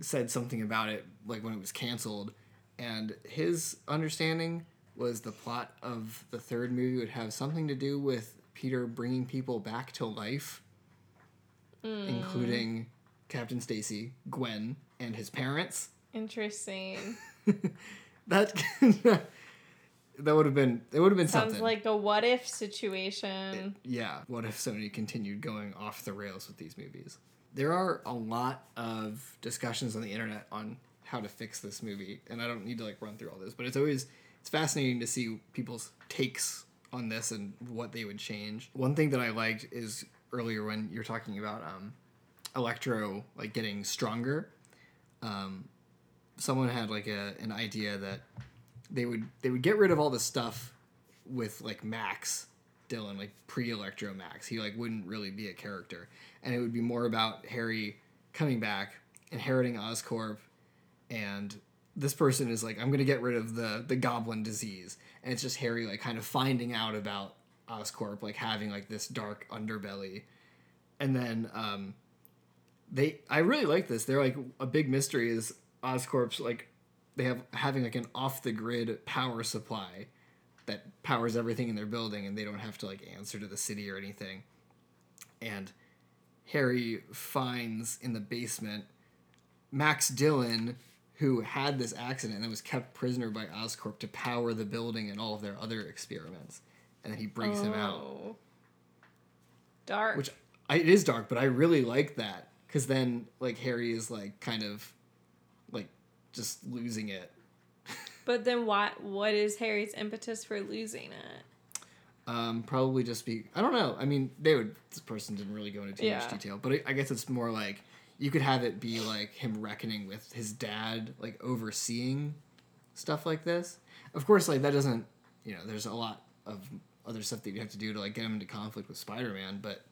[0.00, 2.32] said something about it like when it was canceled,
[2.78, 4.64] and his understanding
[4.96, 9.26] was the plot of the third movie would have something to do with Peter bringing
[9.26, 10.62] people back to life,
[11.84, 12.08] mm.
[12.08, 12.86] including
[13.28, 15.88] Captain Stacy, Gwen, and his parents.
[16.12, 17.16] Interesting.
[18.26, 18.54] That
[20.18, 21.62] that would have been it would have been Sounds something.
[21.62, 23.76] like a what if situation.
[23.84, 27.18] yeah, what if Sony continued going off the rails with these movies?
[27.54, 32.20] There are a lot of discussions on the internet on how to fix this movie,
[32.28, 34.06] and I don't need to like run through all this, but it's always
[34.40, 38.70] it's fascinating to see people's takes on this and what they would change.
[38.72, 41.92] One thing that I liked is earlier when you're talking about um,
[42.56, 44.48] Electro like getting stronger.
[45.22, 45.68] Um,
[46.36, 48.20] someone had like a an idea that
[48.90, 50.72] they would they would get rid of all the stuff
[51.26, 52.46] with like Max
[52.88, 54.46] Dillon, like pre Electro Max.
[54.46, 56.08] He like wouldn't really be a character,
[56.42, 57.96] and it would be more about Harry
[58.32, 58.94] coming back,
[59.32, 60.38] inheriting Oscorp,
[61.10, 61.54] and
[61.96, 65.42] this person is like, I'm gonna get rid of the the Goblin disease, and it's
[65.42, 67.34] just Harry like kind of finding out about
[67.68, 70.22] Oscorp, like having like this dark underbelly,
[71.00, 71.94] and then um,
[72.90, 74.04] they I really like this.
[74.04, 76.68] They're like a big mystery is Oscorp's like
[77.16, 80.06] they have having like an off the grid power supply
[80.66, 83.56] that powers everything in their building and they don't have to like answer to the
[83.56, 84.42] city or anything.
[85.42, 85.70] And
[86.52, 88.84] Harry finds in the basement
[89.70, 90.76] Max Dillon
[91.18, 95.20] who had this accident and was kept prisoner by Oscorp to power the building and
[95.20, 96.60] all of their other experiments.
[97.04, 98.36] And then he brings him out Oh.
[99.86, 100.16] Dark.
[100.16, 100.30] which
[100.68, 104.40] I, it is dark, but I really like that because then like Harry is like
[104.40, 104.90] kind of
[105.72, 105.88] like
[106.32, 107.30] just losing it.
[108.24, 109.02] but then what?
[109.02, 111.84] What is Harry's impetus for losing it?
[112.26, 113.94] Um, probably just be I don't know.
[113.98, 114.74] I mean, they would.
[114.88, 117.50] This person didn't really go into too much detail, but I, I guess it's more
[117.50, 117.82] like
[118.18, 122.34] you could have it be like him reckoning with his dad, like overseeing
[122.94, 123.78] stuff like this.
[124.14, 125.04] Of course, like that doesn't,
[125.44, 126.68] you know, there's a lot of
[127.06, 129.58] other stuff that you have to do to like get him into conflict with Spider-Man,
[129.60, 129.82] but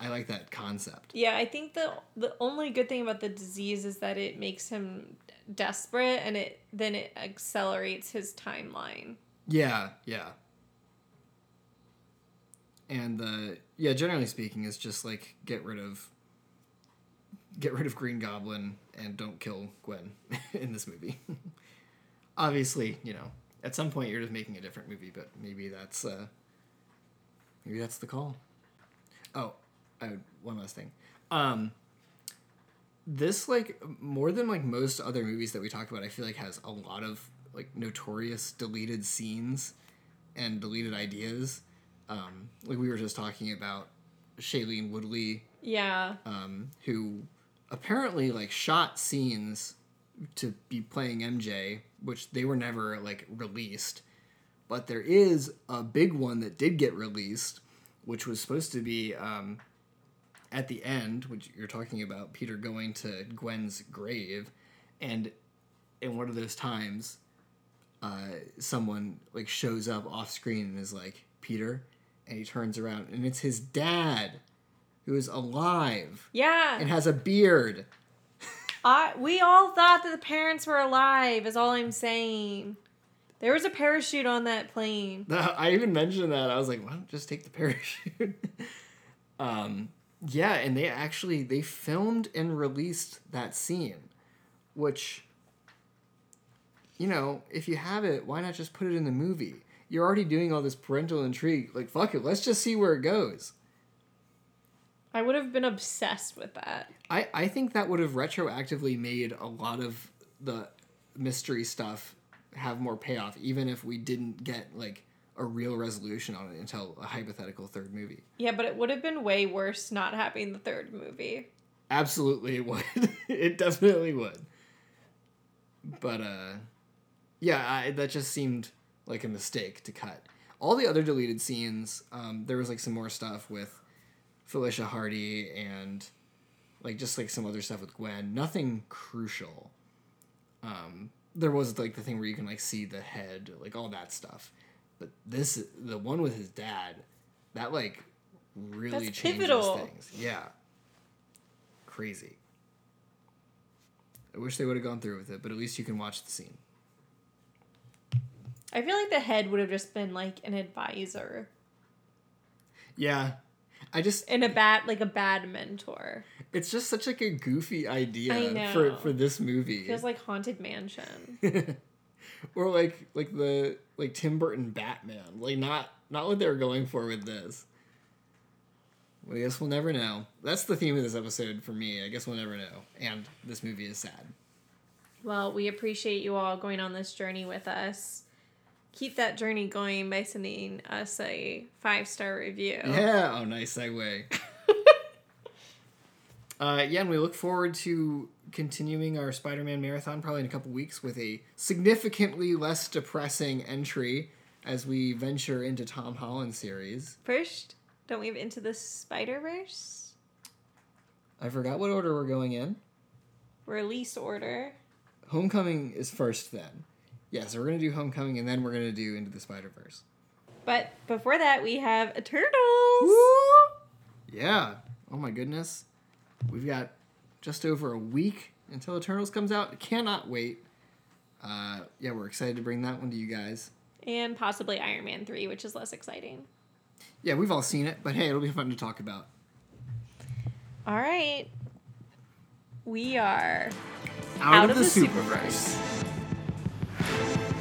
[0.00, 1.12] I like that concept.
[1.14, 4.68] Yeah, I think the the only good thing about the disease is that it makes
[4.68, 5.16] him
[5.54, 9.16] desperate and it then it accelerates his timeline.
[9.46, 10.30] Yeah, yeah.
[12.88, 16.08] And the yeah, generally speaking, it's just like get rid of
[17.60, 20.12] get rid of Green Goblin and don't kill Gwen
[20.52, 21.20] in this movie.
[22.36, 23.30] Obviously, you know,
[23.62, 26.26] at some point you're just making a different movie, but maybe that's uh
[27.64, 28.36] maybe that's the call.
[29.34, 29.52] Oh,
[30.00, 30.10] I,
[30.42, 30.90] one last thing.
[31.30, 31.72] Um
[33.06, 36.36] this like more than like most other movies that we talked about, I feel like
[36.36, 39.74] has a lot of like notorious deleted scenes
[40.36, 41.62] and deleted ideas.
[42.08, 43.88] Um, like we were just talking about
[44.38, 46.14] Shailene Woodley, Yeah.
[46.24, 47.22] um, who
[47.72, 49.74] apparently like shot scenes
[50.36, 54.02] to be playing MJ, which they were never like released.
[54.68, 57.60] But there is a big one that did get released,
[58.04, 59.58] which was supposed to be um,
[60.52, 64.50] at the end, which you're talking about, Peter going to Gwen's grave,
[65.00, 65.32] and
[66.00, 67.18] in one of those times,
[68.02, 71.84] uh, someone like shows up off screen and is like Peter,
[72.26, 74.40] and he turns around and it's his dad,
[75.06, 76.78] who is alive Yeah.
[76.80, 77.86] and has a beard.
[78.84, 82.76] I we all thought that the parents were alive, is all I'm saying.
[83.38, 85.26] There was a parachute on that plane.
[85.30, 86.50] I even mentioned that.
[86.50, 88.34] I was like, why don't just take the parachute?
[89.40, 89.88] um,
[90.28, 94.08] yeah, and they actually they filmed and released that scene,
[94.74, 95.24] which
[96.98, 99.62] you know, if you have it, why not just put it in the movie?
[99.88, 101.70] You're already doing all this parental intrigue.
[101.74, 103.52] Like, fuck it, let's just see where it goes.
[105.14, 106.90] I would have been obsessed with that.
[107.10, 110.10] I, I think that would have retroactively made a lot of
[110.40, 110.68] the
[111.16, 112.14] mystery stuff
[112.54, 115.04] have more payoff, even if we didn't get like
[115.36, 118.22] a real resolution on it until a hypothetical third movie.
[118.38, 121.48] Yeah, but it would have been way worse not having the third movie.
[121.90, 122.84] Absolutely it would.
[123.28, 124.38] it definitely would.
[126.00, 126.52] But uh
[127.40, 128.68] yeah, I, that just seemed
[129.06, 130.22] like a mistake to cut.
[130.60, 133.81] All the other deleted scenes, um, there was like some more stuff with
[134.44, 136.04] Felicia Hardy and
[136.82, 138.34] like just like some other stuff with Gwen.
[138.34, 139.70] Nothing crucial.
[140.62, 143.88] Um, there was like the thing where you can like see the head, like all
[143.88, 144.50] that stuff.
[144.98, 146.96] But this, the one with his dad,
[147.54, 148.02] that like
[148.54, 149.78] really That's changes pivotal.
[149.78, 150.12] things.
[150.16, 150.44] Yeah,
[151.86, 152.36] crazy.
[154.34, 156.24] I wish they would have gone through with it, but at least you can watch
[156.24, 156.56] the scene.
[158.72, 161.48] I feel like the head would have just been like an advisor
[162.96, 163.32] Yeah,
[163.92, 166.24] I just in a bad like a bad mentor.
[166.52, 169.86] it's just such like a goofy idea for for this movie.
[169.86, 171.36] Feels like haunted mansion.
[172.54, 175.38] or like like the like Tim Burton Batman.
[175.38, 177.66] Like not not what they were going for with this.
[179.26, 180.26] Well, I guess we'll never know.
[180.42, 182.04] That's the theme of this episode for me.
[182.04, 182.82] I guess we'll never know.
[183.00, 184.32] And this movie is sad.
[185.22, 188.24] Well, we appreciate you all going on this journey with us.
[188.92, 192.80] Keep that journey going by sending us a five star review.
[192.84, 193.38] Yeah.
[193.38, 194.24] Oh, nice segue.
[196.60, 200.70] uh, yeah, and we look forward to continuing our Spider-Man marathon probably in a couple
[200.70, 204.30] weeks with a significantly less depressing entry
[204.64, 207.16] as we venture into Tom Holland series.
[207.24, 207.74] First,
[208.06, 210.12] don't we have into the Spider Verse?
[211.40, 212.76] I forgot what order we're going in.
[213.66, 214.72] Release order.
[215.28, 216.84] Homecoming is first then.
[217.32, 220.02] Yeah, so we're gonna do Homecoming and then we're gonna do Into the Spider Verse.
[220.64, 222.52] But before that, we have Eternals.
[224.30, 224.74] Yeah.
[225.10, 225.86] Oh my goodness.
[226.50, 226.90] We've got
[227.40, 229.78] just over a week until Eternals comes out.
[229.80, 230.64] Cannot wait.
[231.42, 233.70] Uh, yeah, we're excited to bring that one to you guys.
[234.06, 236.44] And possibly Iron Man 3, which is less exciting.
[237.22, 239.26] Yeah, we've all seen it, but hey, it'll be fun to talk about.
[240.86, 241.46] All right.
[242.84, 243.70] We are
[244.40, 245.78] Out, of the Superverse.
[247.12, 247.51] Bye.